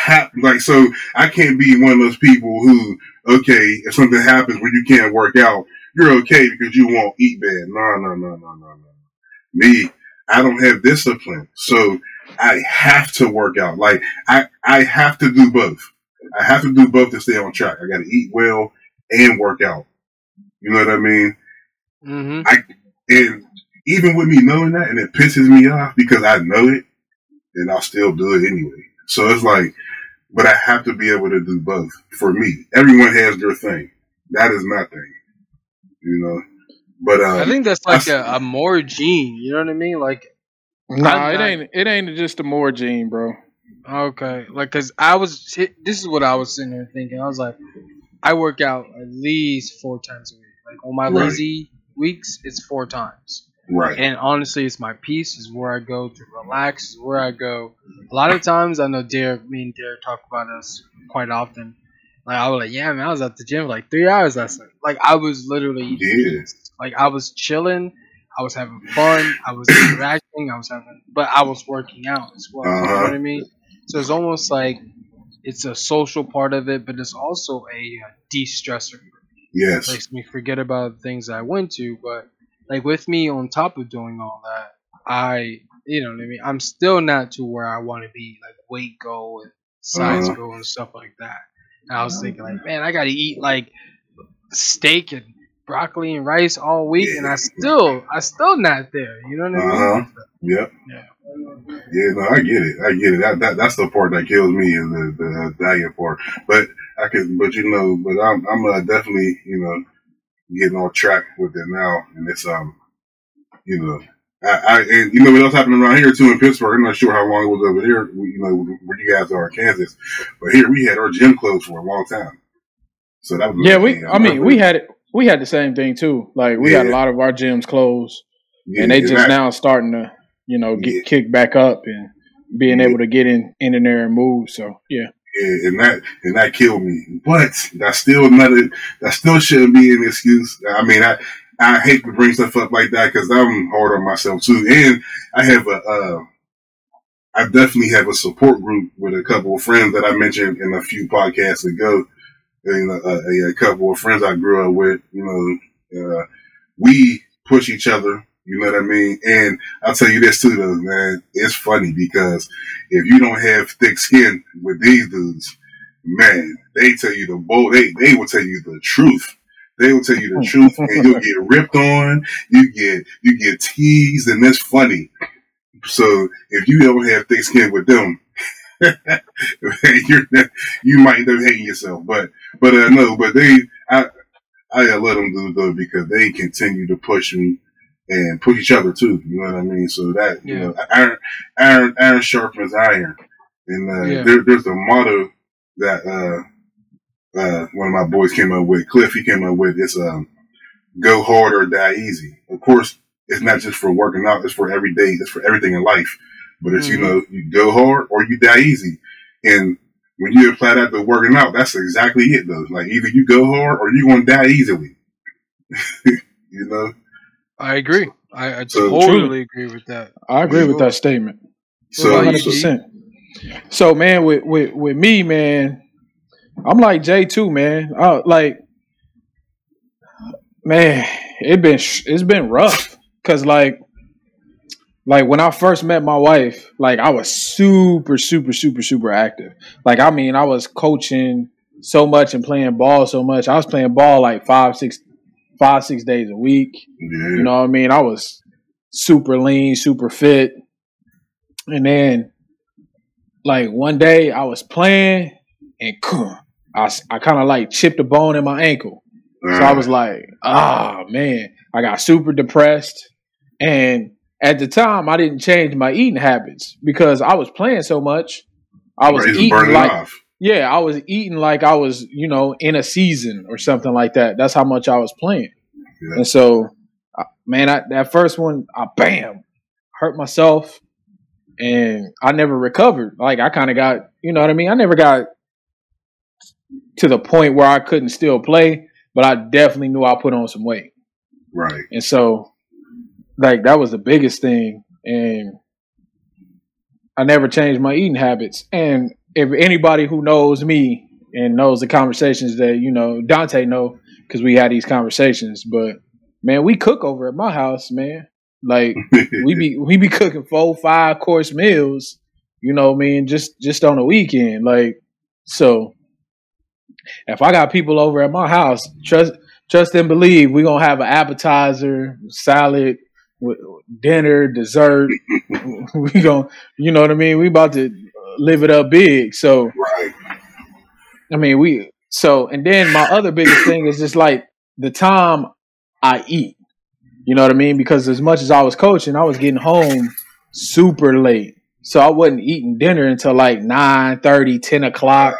have 0.05 0.31
like 0.41 0.61
so 0.61 0.87
I 1.15 1.29
can't 1.29 1.59
be 1.59 1.81
one 1.81 1.93
of 1.93 1.99
those 1.99 2.17
people 2.17 2.61
who 2.61 2.97
okay 3.27 3.81
if 3.85 3.93
something 3.93 4.19
happens 4.21 4.59
where 4.61 4.73
you 4.73 4.83
can't 4.87 5.13
work 5.13 5.35
out 5.35 5.65
you're 5.95 6.11
okay 6.19 6.49
because 6.49 6.75
you 6.75 6.87
won't 6.87 7.15
eat 7.19 7.41
bad. 7.41 7.67
No 7.67 7.97
no 7.97 8.15
no 8.15 8.35
no 8.35 8.53
no 8.55 8.55
no. 8.55 8.85
Me 9.53 9.89
I 10.29 10.41
don't 10.41 10.63
have 10.63 10.83
discipline, 10.83 11.47
so 11.55 11.99
I 12.39 12.61
have 12.67 13.11
to 13.13 13.27
work 13.29 13.57
out. 13.57 13.77
Like 13.77 14.01
I 14.27 14.47
I 14.63 14.83
have 14.83 15.17
to 15.19 15.31
do 15.31 15.51
both. 15.51 15.81
I 16.39 16.43
have 16.43 16.61
to 16.61 16.73
do 16.73 16.87
both 16.89 17.11
to 17.11 17.21
stay 17.21 17.37
on 17.37 17.51
track. 17.51 17.77
I 17.81 17.87
got 17.87 18.03
to 18.03 18.09
eat 18.09 18.29
well 18.33 18.71
and 19.09 19.39
work 19.39 19.61
out. 19.61 19.85
You 20.61 20.71
know 20.71 20.79
what 20.79 20.89
I 20.89 20.97
mean? 20.97 21.37
Mm-hmm. 22.05 22.41
I 22.45 22.63
and 23.09 23.45
even 23.87 24.15
with 24.15 24.27
me 24.27 24.41
knowing 24.41 24.73
that, 24.73 24.89
and 24.89 24.99
it 24.99 25.13
pisses 25.13 25.47
me 25.47 25.67
off 25.69 25.95
because 25.95 26.23
I 26.23 26.37
know 26.39 26.67
it, 26.69 26.85
and 27.55 27.71
I'll 27.71 27.81
still 27.81 28.11
do 28.15 28.33
it 28.33 28.47
anyway. 28.47 28.85
So 29.07 29.27
it's 29.29 29.43
like, 29.43 29.73
but 30.31 30.45
I 30.45 30.53
have 30.53 30.85
to 30.85 30.93
be 30.93 31.11
able 31.11 31.29
to 31.29 31.43
do 31.43 31.59
both 31.59 31.91
for 32.19 32.31
me. 32.31 32.65
Everyone 32.75 33.13
has 33.13 33.37
their 33.37 33.55
thing. 33.55 33.91
That 34.31 34.51
is 34.51 34.63
my 34.63 34.85
thing. 34.85 35.13
You 36.01 36.19
know. 36.19 36.41
But 37.01 37.21
um, 37.23 37.39
I 37.39 37.45
think 37.45 37.63
that's 37.65 37.85
like 37.85 38.07
a, 38.07 38.23
a 38.35 38.39
more 38.39 38.81
gene. 38.81 39.37
You 39.37 39.53
know 39.53 39.59
what 39.59 39.69
I 39.69 39.73
mean? 39.73 39.99
Like, 39.99 40.25
Nah, 40.89 41.09
I'm 41.09 41.35
it 41.35 41.37
not- 41.37 41.49
ain't. 41.49 41.69
It 41.73 41.87
ain't 41.87 42.17
just 42.17 42.39
a 42.39 42.43
more 42.43 42.71
gene, 42.71 43.09
bro. 43.09 43.33
okay, 43.89 44.45
like, 44.51 44.71
cause 44.71 44.91
I 44.97 45.15
was. 45.15 45.45
This 45.83 45.99
is 45.99 46.07
what 46.07 46.23
I 46.23 46.35
was 46.35 46.55
sitting 46.55 46.71
there 46.71 46.89
thinking. 46.93 47.21
I 47.21 47.27
was 47.27 47.37
like, 47.39 47.57
I 48.21 48.33
work 48.33 48.59
out 48.61 48.85
at 48.99 49.07
least 49.09 49.79
four 49.81 49.99
times 50.01 50.33
a 50.33 50.35
week. 50.35 50.45
Like 50.65 50.85
on 50.85 50.95
my 50.95 51.05
Right. 51.07 51.25
lazy 51.29 51.71
weeks, 51.95 52.39
it's 52.43 52.63
four 52.65 52.85
times. 52.85 53.47
right. 53.69 53.97
And 53.97 54.17
honestly, 54.17 54.65
it's 54.65 54.79
my 54.79 54.93
peace. 54.93 55.37
Is 55.37 55.51
where 55.51 55.71
I 55.75 55.79
go 55.79 56.09
to 56.09 56.23
relax. 56.43 56.89
Is 56.89 56.99
where 56.99 57.19
I 57.19 57.31
go. 57.31 57.75
A 58.11 58.15
lot 58.15 58.31
of 58.31 58.41
times, 58.41 58.79
I 58.79 58.87
know 58.87 59.03
Derek. 59.03 59.47
Me 59.49 59.61
and 59.63 59.73
Derek 59.75 60.01
talk 60.01 60.21
about 60.27 60.47
us 60.49 60.83
quite 61.09 61.29
often. 61.29 61.75
Like 62.29 62.37
I 62.39 62.49
was 62.49 62.59
like, 62.65 62.73
yeah, 62.73 62.93
man, 62.93 63.07
I 63.07 63.11
was 63.11 63.21
at 63.23 63.37
the 63.37 63.45
gym 63.45 63.67
like 63.67 63.91
three 63.91 64.07
hours 64.09 64.37
last 64.37 64.59
night. 64.59 64.69
Like 64.83 64.99
I 65.03 65.15
was 65.17 65.45
literally, 65.49 65.97
Yeah. 65.99 66.43
like 66.79 66.93
I 66.95 67.07
was 67.09 67.33
chilling. 67.33 67.93
I 68.37 68.43
was 68.43 68.55
having 68.55 68.81
fun. 68.95 69.37
I 69.45 69.53
was 69.53 69.69
interacting. 69.75 70.51
I 70.53 70.57
was 70.57 70.69
having, 70.69 71.03
but 71.13 71.29
I 71.29 71.43
was 71.43 71.65
working 71.67 72.07
out 72.07 72.29
as 72.37 72.47
well. 72.53 72.79
You 72.87 72.97
know 72.99 73.01
Uh-huh. 73.01 73.09
what 73.11 73.15
I 73.15 73.19
mean? 73.19 73.45
So 73.87 73.99
it's 73.99 74.11
almost 74.11 74.51
like 74.51 74.79
it's 75.43 75.65
a 75.65 75.75
social 75.75 76.25
part 76.25 76.53
of 76.53 76.69
it, 76.69 76.85
but 76.85 76.99
it's 76.99 77.15
also 77.15 77.65
a 77.73 77.99
uh, 78.05 78.11
de-stressor 78.31 79.01
Yes. 79.53 79.87
makes 79.87 80.11
me 80.11 80.23
forget 80.23 80.59
about 80.59 80.93
the 80.95 80.99
things 81.01 81.29
I 81.29 81.41
went 81.43 81.71
to. 81.73 81.97
But 82.03 82.29
like 82.69 82.83
with 82.85 83.07
me 83.07 83.29
on 83.29 83.49
top 83.49 83.77
of 83.77 83.89
doing 83.89 84.19
all 84.21 84.41
that, 84.45 84.71
I 85.07 85.61
you 85.85 86.03
know 86.03 86.11
what 86.11 86.23
I 86.23 86.27
mean. 86.27 86.41
I'm 86.43 86.59
still 86.59 87.01
not 87.01 87.33
to 87.33 87.45
where 87.45 87.67
I 87.67 87.79
want 87.79 88.03
to 88.05 88.11
be, 88.13 88.39
like 88.43 88.55
weight 88.69 88.99
goal 88.99 89.41
and 89.43 89.51
size 89.81 90.29
Uh-huh. 90.29 90.35
goal 90.35 90.55
and 90.55 90.65
stuff 90.65 90.89
like 90.93 91.15
that. 91.19 91.39
And 91.89 91.97
I 91.97 92.03
was 92.03 92.21
thinking 92.21 92.43
like, 92.43 92.63
man, 92.63 92.81
I 92.81 92.91
got 92.91 93.05
to 93.05 93.09
eat 93.09 93.39
like 93.39 93.71
steak 94.51 95.11
and 95.11 95.25
broccoli 95.65 96.15
and 96.15 96.25
rice 96.25 96.57
all 96.57 96.87
week, 96.87 97.09
and 97.17 97.27
I 97.27 97.35
still 97.35 98.03
I 98.11 98.19
still 98.19 98.57
not 98.57 98.91
there. 98.91 99.21
You 99.27 99.37
know 99.37 99.49
what 99.49 99.61
I 99.61 99.65
mean? 99.65 99.71
Uh-huh. 99.71 100.05
Yep. 100.41 100.71
Yeah. 100.89 101.03
Yeah, 101.91 102.11
no, 102.13 102.27
I 102.29 102.39
get 102.39 102.61
it. 102.63 102.77
I 102.81 102.93
get 102.93 103.13
it. 103.13 103.21
That, 103.21 103.39
that 103.39 103.57
that's 103.57 103.75
the 103.75 103.89
part 103.89 104.11
that 104.11 104.27
kills 104.27 104.51
me 104.51 104.65
is 104.65 104.89
the, 104.89 105.15
the 105.17 105.55
diet 105.63 105.95
part. 105.95 106.19
But 106.47 106.69
I 106.97 107.07
could, 107.07 107.37
but 107.37 107.53
you 107.53 107.69
know, 107.69 107.97
but 107.97 108.21
I'm 108.21 108.45
I'm 108.47 108.65
uh, 108.65 108.79
definitely 108.81 109.39
you 109.45 109.59
know 109.59 109.83
getting 110.55 110.77
on 110.77 110.91
track 110.93 111.25
with 111.37 111.55
it 111.55 111.67
now, 111.67 112.03
and 112.15 112.27
it's 112.29 112.47
um, 112.47 112.75
you 113.65 113.79
know, 113.79 114.01
I, 114.43 114.47
I 114.49 114.79
and 114.81 115.13
you 115.13 115.21
know 115.21 115.31
what 115.31 115.41
else 115.41 115.53
happened 115.53 115.81
around 115.83 115.97
here 115.97 116.13
too 116.13 116.31
in 116.31 116.39
Pittsburgh. 116.39 116.75
I'm 116.75 116.83
not 116.83 116.95
sure 116.95 117.11
how 117.11 117.25
long 117.29 117.43
it 117.43 117.47
was 117.47 117.69
over 117.69 117.81
there. 117.81 118.05
we- 118.15 118.31
You 118.31 118.39
know 118.39 118.77
where 118.85 118.99
you 118.99 119.13
guys 119.13 119.31
are 119.31 119.49
in 119.49 119.55
Kansas, 119.55 119.95
but 120.41 120.53
here 120.53 120.69
we 120.69 120.85
had 120.85 120.97
our 120.97 121.09
gym 121.09 121.37
closed 121.37 121.65
for 121.65 121.79
a 121.79 121.83
long 121.83 122.05
time. 122.09 122.39
So 123.21 123.37
that 123.37 123.53
was 123.53 123.65
Yeah, 123.67 123.77
we. 123.77 124.05
I 124.05 124.17
mean, 124.17 124.43
we 124.45 124.57
had 124.57 124.77
it. 124.77 124.87
We 125.13 125.25
had 125.25 125.41
the 125.41 125.45
same 125.45 125.75
thing 125.75 125.95
too. 125.95 126.31
Like 126.35 126.57
we 126.59 126.71
had 126.71 126.85
a 126.87 126.91
lot 126.91 127.07
of 127.09 127.19
our 127.19 127.33
gyms 127.33 127.65
closed, 127.67 128.23
yeah, 128.65 128.83
and 128.83 128.91
they 128.91 129.01
just 129.01 129.13
that- 129.15 129.27
now 129.29 129.49
starting 129.49 129.91
to, 129.91 130.11
you 130.47 130.57
know, 130.59 130.77
get 130.77 130.93
Yeah. 130.93 131.01
kicked 131.05 131.31
back 131.31 131.55
up 131.55 131.81
and 131.85 132.09
being 132.57 132.79
Yeah. 132.79 132.87
able 132.87 132.99
to 132.99 133.07
get 133.07 133.27
in 133.27 133.53
in 133.59 133.75
and 133.75 133.85
there 133.85 134.05
and 134.05 134.13
move. 134.13 134.49
So 134.49 134.79
yeah, 134.89 135.07
Yeah, 135.41 135.67
and 135.67 135.79
that 135.81 136.01
and 136.23 136.35
that 136.37 136.53
killed 136.53 136.83
me. 136.83 137.19
But 137.25 137.51
that's 137.75 137.97
still 137.99 138.29
not 138.29 138.53
a, 138.53 138.69
that 139.01 139.13
still 139.13 139.39
shouldn't 139.39 139.73
be 139.75 139.91
an 139.91 140.03
excuse. 140.05 140.57
I 140.77 140.83
mean, 140.85 141.03
I 141.03 141.17
I 141.59 141.79
hate 141.81 142.03
to 142.05 142.13
bring 142.13 142.33
stuff 142.33 142.55
up 142.57 142.71
like 142.71 142.91
that 142.91 143.11
because 143.13 143.29
I'm 143.31 143.69
hard 143.69 143.97
on 143.99 144.05
myself 144.05 144.41
too, 144.43 144.65
and 144.69 145.03
I 145.35 145.45
have 145.45 145.67
a 145.67 145.71
uh, 145.81 146.23
I 147.35 147.43
definitely 147.45 147.89
have 147.89 148.07
a 148.07 148.13
support 148.13 148.61
group 148.61 148.91
with 148.97 149.13
a 149.13 149.23
couple 149.23 149.55
of 149.55 149.63
friends 149.63 149.93
that 149.93 150.05
I 150.05 150.15
mentioned 150.17 150.57
in 150.59 150.73
a 150.73 150.81
few 150.81 151.07
podcasts 151.07 151.65
ago. 151.65 152.05
And 152.65 152.91
uh, 152.91 153.09
a, 153.09 153.49
a 153.49 153.53
couple 153.53 153.91
of 153.91 153.99
friends 153.99 154.23
I 154.23 154.35
grew 154.35 154.67
up 154.69 154.75
with, 154.75 155.01
you 155.13 155.59
know, 155.93 156.19
uh, 156.21 156.25
we 156.77 157.23
push 157.45 157.69
each 157.69 157.87
other. 157.87 158.25
You 158.45 158.59
know 158.59 158.67
what 158.71 158.75
I 158.75 158.81
mean? 158.81 159.19
And 159.25 159.59
I'll 159.83 159.95
tell 159.95 160.09
you 160.09 160.19
this 160.21 160.41
too, 160.41 160.55
though, 160.55 160.75
man. 160.75 161.23
It's 161.33 161.55
funny 161.55 161.93
because 161.93 162.49
if 162.91 163.05
you 163.05 163.19
don't 163.19 163.41
have 163.41 163.71
thick 163.71 163.99
skin 163.99 164.43
with 164.63 164.81
these 164.81 165.09
dudes, 165.09 165.57
man, 166.03 166.57
they 166.75 166.95
tell 166.95 167.13
you 167.13 167.27
the 167.27 167.37
bull. 167.37 167.71
They 167.71 167.93
they 167.99 168.15
will 168.15 168.27
tell 168.27 168.43
you 168.43 168.61
the 168.65 168.79
truth. 168.83 169.37
They 169.79 169.93
will 169.93 170.03
tell 170.03 170.17
you 170.17 170.29
the 170.39 170.45
truth, 170.45 170.77
and 170.77 171.05
you'll 171.05 171.19
get 171.21 171.47
ripped 171.57 171.75
on. 171.75 172.25
You 172.51 172.71
get 172.73 173.05
you 173.23 173.37
get 173.39 173.61
teased, 173.61 174.27
and 174.27 174.43
that's 174.43 174.59
funny. 174.59 175.09
So 175.85 176.27
if 176.49 176.67
you 176.67 176.79
don't 176.81 177.07
have 177.09 177.27
thick 177.27 177.43
skin 177.43 177.71
with 177.71 177.87
them, 177.87 178.19
not- 178.81 180.49
you 180.83 180.99
might 180.99 181.19
end 181.19 181.29
up 181.29 181.39
hating 181.39 181.65
yourself. 181.65 182.05
But 182.05 182.31
but 182.59 182.73
uh, 182.73 182.89
no, 182.89 183.17
but 183.17 183.33
they 183.33 183.57
I 183.89 184.07
I 184.71 184.95
let 184.97 185.15
them 185.15 185.33
do 185.33 185.53
though 185.53 185.73
because 185.73 186.07
they 186.09 186.31
continue 186.31 186.87
to 186.87 186.97
push 186.97 187.33
me 187.33 187.57
and 188.09 188.41
push 188.41 188.59
each 188.59 188.71
other 188.71 188.91
too. 188.93 189.21
You 189.25 189.37
know 189.41 189.53
what 189.53 189.55
I 189.55 189.61
mean? 189.61 189.89
So 189.89 190.13
that 190.13 190.45
you 190.45 190.55
Yeah. 190.55 190.59
know, 190.67 190.75
iron 190.91 191.17
iron 191.57 191.95
iron 191.99 192.21
sharpens 192.21 192.73
iron, 192.73 193.15
and 193.67 193.89
uh, 193.89 194.05
Yeah. 194.15 194.23
there, 194.23 194.43
there's 194.43 194.67
a 194.67 194.75
motto 194.75 195.31
that 195.77 196.05
uh, 196.05 196.43
uh, 197.37 197.67
one 197.73 197.87
of 197.87 197.93
my 197.93 198.05
boys 198.07 198.33
came 198.33 198.51
up 198.51 198.65
with. 198.65 198.87
Cliff 198.89 199.13
he 199.13 199.23
came 199.23 199.43
up 199.43 199.57
with. 199.57 199.75
It's 199.79 199.97
um, 199.97 200.27
go 200.99 201.23
hard 201.23 201.53
or 201.53 201.65
die 201.65 201.93
easy. 201.93 202.39
Of 202.49 202.61
course, 202.61 202.97
it's 203.27 203.41
not 203.41 203.59
just 203.61 203.77
for 203.77 203.91
working 203.91 204.25
out. 204.27 204.43
It's 204.43 204.53
for 204.53 204.71
every 204.71 204.93
day. 204.93 205.17
It's 205.19 205.29
for 205.29 205.45
everything 205.45 205.73
in 205.73 205.83
life. 205.83 206.17
But 206.61 206.73
it's 206.73 206.87
you 206.89 206.97
Mhm. 206.97 207.01
know 207.01 207.21
you 207.29 207.49
go 207.51 207.71
hard 207.71 208.07
or 208.09 208.23
you 208.25 208.37
die 208.37 208.59
easy, 208.59 208.99
and 209.43 209.77
when 210.17 210.33
you 210.33 210.51
apply 210.51 210.73
that 210.75 210.91
to 210.91 211.01
working 211.01 211.37
out, 211.37 211.53
that's 211.53 211.75
exactly 211.75 212.25
it 212.25 212.47
though. 212.47 212.65
Like 212.69 212.87
either 212.87 213.07
you 213.09 213.25
go 213.25 213.45
hard 213.45 213.79
or 213.79 213.93
you're 213.93 214.07
gonna 214.09 214.25
die 214.25 214.47
easily. 214.47 214.95
you 216.05 216.17
know. 216.51 216.93
I 217.59 217.75
agree. 217.75 218.09
I, 218.33 218.61
I 218.61 218.65
So- 218.67 218.89
totally 218.89 219.41
agree 219.41 219.67
with 219.67 219.85
that. 219.87 220.11
I 220.27 220.43
agree 220.43 220.65
with 220.65 220.79
that 220.79 220.93
statement. 220.93 221.39
So, 221.91 222.13
hundred 222.23 222.39
so 222.39 222.49
percent. 222.51 222.81
So 223.69 223.95
man, 223.95 224.23
with 224.23 224.43
with 224.43 224.73
with 224.73 224.97
me, 224.97 225.23
man, 225.23 225.81
I'm 226.65 226.77
like 226.77 227.03
Jay 227.03 227.25
too, 227.25 227.49
man. 227.49 227.93
I, 227.97 228.21
like, 228.25 228.59
man, 230.63 231.05
it 231.39 231.61
been 231.61 231.77
sh- 231.77 232.03
it's 232.05 232.23
been 232.23 232.49
rough 232.49 232.97
because 233.21 233.45
like, 233.45 233.79
like 235.05 235.27
when 235.27 235.39
I 235.39 235.51
first 235.51 235.83
met 235.83 236.03
my 236.03 236.17
wife, 236.17 236.69
like 236.77 236.99
I 236.99 237.09
was 237.09 237.29
super, 237.31 238.17
super, 238.17 238.53
super, 238.53 238.81
super 238.81 239.11
active. 239.11 239.53
Like 239.85 239.99
I 239.99 240.11
mean, 240.11 240.35
I 240.35 240.43
was 240.43 240.67
coaching 240.67 241.49
so 241.81 242.05
much 242.05 242.33
and 242.33 242.43
playing 242.43 242.77
ball 242.77 243.07
so 243.07 243.23
much. 243.23 243.47
I 243.47 243.55
was 243.55 243.65
playing 243.65 243.93
ball 243.93 244.21
like 244.21 244.45
five, 244.45 244.75
six, 244.75 244.99
five, 245.57 245.83
six 245.83 246.03
days 246.03 246.29
a 246.29 246.35
week. 246.35 246.73
yeah, 246.99 247.07
You 247.37 247.43
know 247.43 247.55
what 247.57 247.63
I 247.63 247.67
mean? 247.67 247.91
I 247.91 248.01
was 248.01 248.41
super 248.91 249.39
lean, 249.39 249.75
super 249.75 250.09
fit. 250.09 250.53
And 251.67 251.85
then, 251.85 252.31
like, 253.45 253.69
one 253.69 253.97
day 253.97 254.31
I 254.31 254.43
was 254.43 254.63
playing 254.63 255.37
and 255.79 256.01
I, 256.75 256.89
I 257.09 257.19
kind 257.19 257.39
of 257.39 257.47
like 257.47 257.69
chipped 257.71 257.99
a 257.99 258.03
bone 258.03 258.35
in 258.35 258.43
my 258.43 258.63
ankle. 258.63 259.03
So 259.41 259.63
I 259.63 259.71
was 259.71 259.87
like, 259.87 260.25
ah, 260.43 261.03
man, 261.07 261.55
I 261.73 261.81
got 261.81 262.01
super 262.01 262.33
depressed. 262.33 263.09
And 263.59 264.11
at 264.43 264.59
the 264.59 264.67
time, 264.67 265.07
I 265.07 265.17
didn't 265.17 265.39
change 265.39 265.75
my 265.75 265.91
eating 265.91 266.17
habits 266.17 266.77
because 266.83 267.21
I 267.21 267.35
was 267.35 267.49
playing 267.49 267.83
so 267.83 268.01
much. 268.01 268.43
I 268.97 269.11
was 269.11 269.25
eating 269.27 269.71
like, 269.71 269.91
off. 269.91 270.13
yeah, 270.39 270.69
I 270.69 270.79
was 270.79 271.01
eating 271.07 271.37
like 271.37 271.63
I 271.63 271.75
was, 271.75 272.03
you 272.03 272.27
know, 272.27 272.53
in 272.59 272.75
a 272.75 272.83
season 272.83 273.45
or 273.47 273.57
something 273.57 273.93
like 273.93 274.13
that. 274.13 274.35
That's 274.37 274.53
how 274.53 274.65
much 274.65 274.89
I 274.89 274.97
was 274.97 275.13
playing. 275.19 275.51
Yeah. 276.01 276.17
And 276.17 276.27
so, 276.27 276.67
man, 277.47 277.69
I, 277.69 277.83
that 277.89 278.11
first 278.11 278.37
one, 278.37 278.67
I 278.75 278.87
bam, 278.97 279.43
hurt 279.93 280.17
myself, 280.17 280.79
and 281.59 282.07
I 282.21 282.33
never 282.33 282.57
recovered. 282.57 283.15
Like 283.19 283.39
I 283.39 283.49
kind 283.49 283.69
of 283.69 283.77
got, 283.77 284.09
you 284.21 284.33
know 284.33 284.41
what 284.41 284.49
I 284.49 284.53
mean. 284.53 284.69
I 284.69 284.73
never 284.73 284.95
got 284.95 285.27
to 286.99 287.07
the 287.07 287.19
point 287.19 287.55
where 287.55 287.67
I 287.67 287.79
couldn't 287.79 288.09
still 288.09 288.39
play, 288.39 288.87
but 289.15 289.25
I 289.25 289.35
definitely 289.35 289.89
knew 289.89 290.03
I 290.03 290.15
put 290.21 290.33
on 290.33 290.47
some 290.47 290.63
weight, 290.63 290.93
Right. 291.53 291.83
and 291.91 292.03
so, 292.03 292.53
like 293.37 293.63
that 293.63 293.79
was 293.79 293.91
the 293.91 293.97
biggest 293.97 294.41
thing, 294.41 294.83
and 295.05 295.53
I 297.17 297.23
never 297.23 297.47
changed 297.47 297.81
my 297.81 297.93
eating 297.95 298.15
habits. 298.15 298.65
And 298.71 299.13
if 299.35 299.49
anybody 299.57 300.05
who 300.07 300.21
knows 300.21 300.63
me 300.63 301.09
and 301.33 301.55
knows 301.55 301.79
the 301.79 301.87
conversations 301.87 302.57
that 302.57 302.77
you 302.77 302.91
know 302.91 303.21
Dante 303.21 303.65
know, 303.65 303.99
because 304.27 304.41
we 304.41 304.55
had 304.55 304.71
these 304.71 304.85
conversations, 304.85 305.63
but 305.63 305.97
man, 306.43 306.63
we 306.63 306.75
cook 306.75 307.03
over 307.03 307.27
at 307.27 307.35
my 307.35 307.51
house, 307.51 307.91
man. 307.91 308.27
Like 308.63 308.95
we 309.45 309.55
be 309.55 309.77
we 309.77 309.97
be 309.97 310.09
cooking 310.09 310.43
four, 310.45 310.75
five 310.75 311.19
course 311.19 311.53
meals, 311.53 312.17
you 312.61 312.73
know 312.73 312.91
what 312.91 312.95
I 312.95 312.99
mean, 313.07 313.27
just 313.27 313.59
just 313.59 313.83
on 313.83 313.97
the 313.97 314.03
weekend. 314.03 314.63
Like 314.65 315.01
so 315.45 315.93
if 317.27 317.41
I 317.41 317.51
got 317.51 317.71
people 317.71 317.99
over 317.99 318.21
at 318.21 318.31
my 318.31 318.47
house, 318.47 318.81
trust 319.03 319.33
trust 319.69 319.93
and 319.95 320.07
believe 320.07 320.51
we're 320.51 320.65
gonna 320.65 320.83
have 320.83 320.99
an 320.99 321.07
appetizer, 321.07 322.17
salad, 322.29 322.97
dinner, 324.01 324.47
dessert. 324.47 325.09
we 325.93 326.09
gonna 326.21 326.47
you 326.77 326.91
know 326.91 327.01
what 327.01 327.11
I 327.11 327.15
mean? 327.15 327.37
We 327.37 327.47
about 327.47 327.73
to 327.73 327.89
live 328.37 328.63
it 328.63 328.71
up 328.71 328.89
big. 328.89 329.33
So 329.33 329.65
right. 329.65 330.13
I 331.31 331.37
mean, 331.37 331.59
we 331.59 331.91
so 332.09 332.47
and 332.47 332.65
then 332.65 332.91
my 332.91 333.03
other 333.09 333.31
biggest 333.31 333.65
thing 333.65 333.87
is 333.87 333.99
just 333.99 334.15
like 334.15 334.45
the 334.77 334.91
time 334.91 335.47
I 336.01 336.23
eat. 336.27 336.57
You 337.25 337.35
know 337.35 337.43
what 337.43 337.51
I 337.51 337.55
mean? 337.55 337.77
Because 337.77 338.07
as 338.07 338.21
much 338.21 338.41
as 338.41 338.49
I 338.49 338.63
was 338.63 338.75
coaching, 338.75 339.15
I 339.15 339.23
was 339.23 339.37
getting 339.37 339.59
home 339.59 340.09
super 340.51 341.19
late. 341.19 341.55
So 341.81 341.99
I 341.99 342.09
wasn't 342.09 342.41
eating 342.41 342.77
dinner 342.77 343.07
until 343.07 343.33
like 343.33 343.61
9 343.61 344.19
30, 344.19 344.59
10 344.59 344.83
o'clock. 344.85 345.35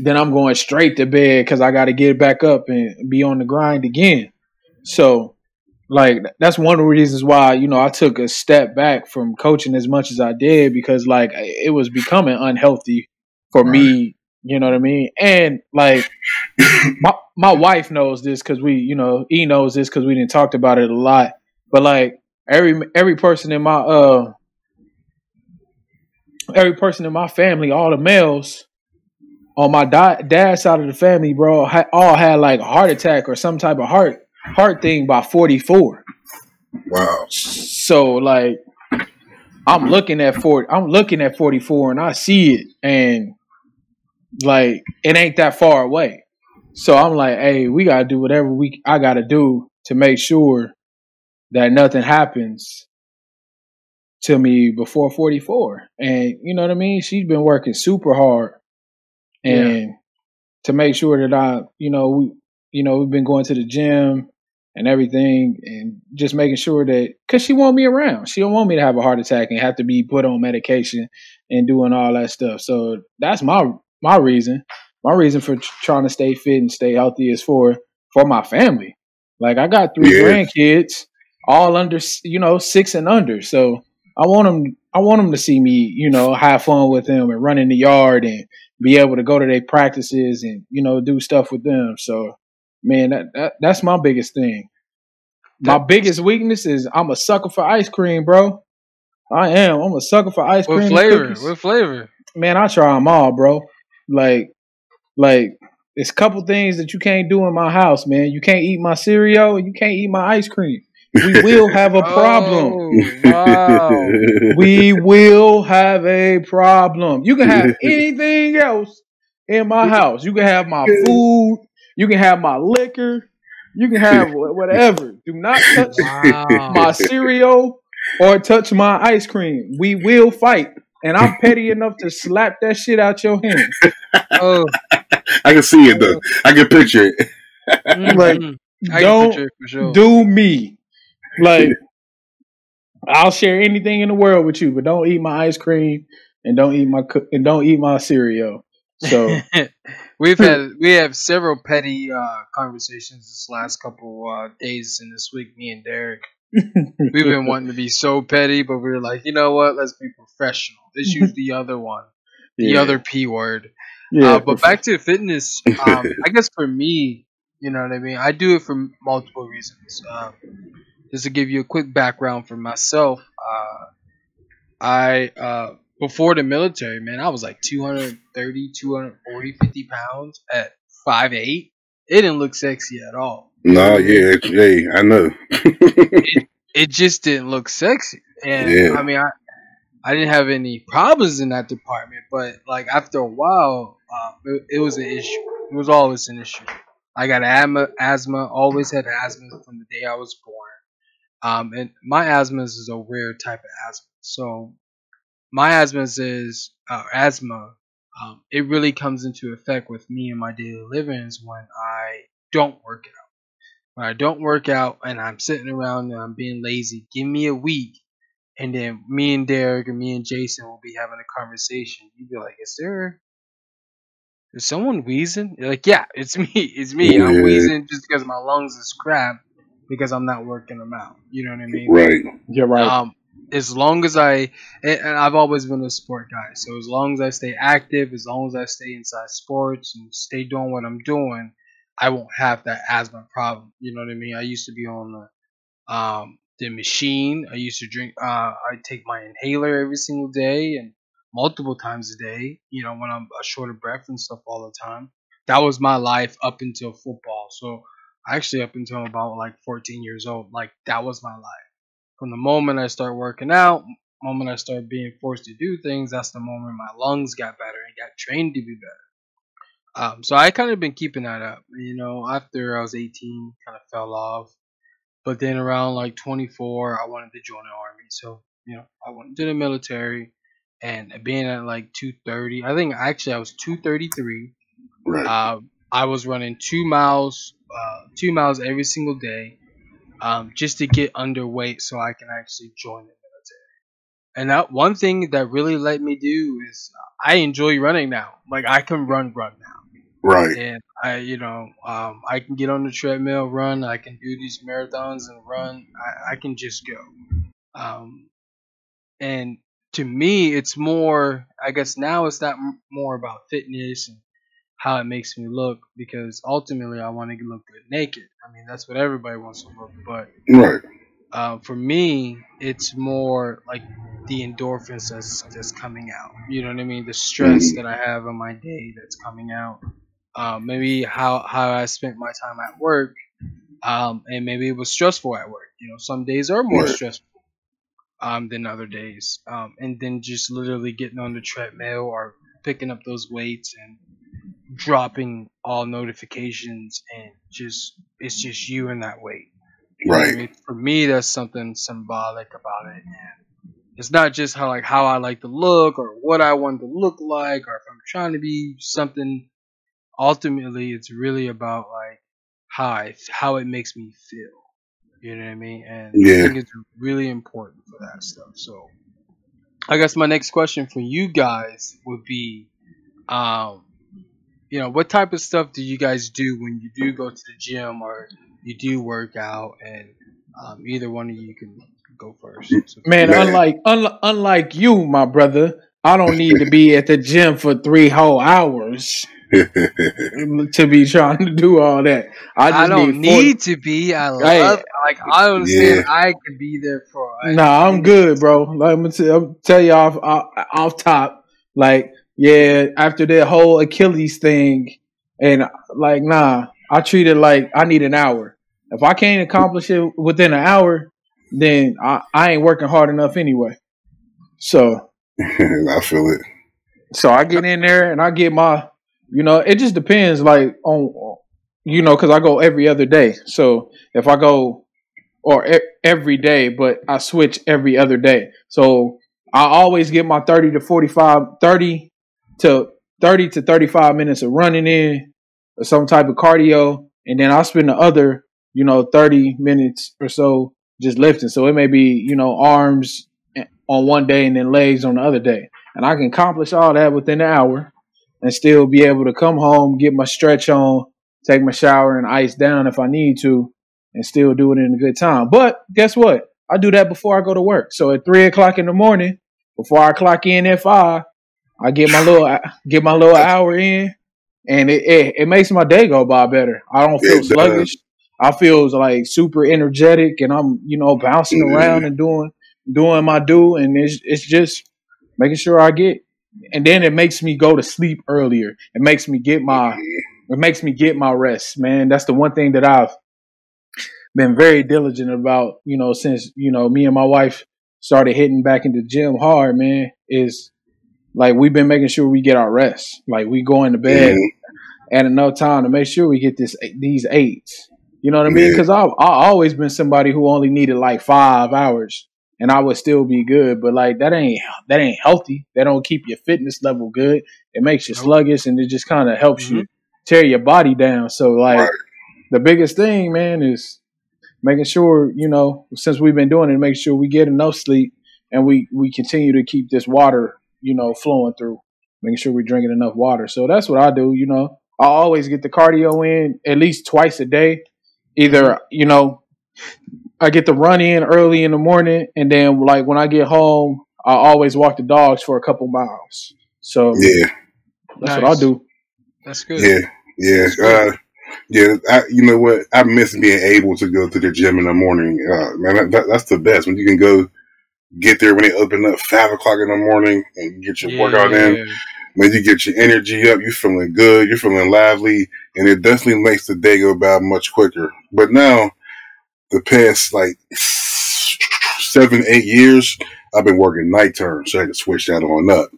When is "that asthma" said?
242.64-243.26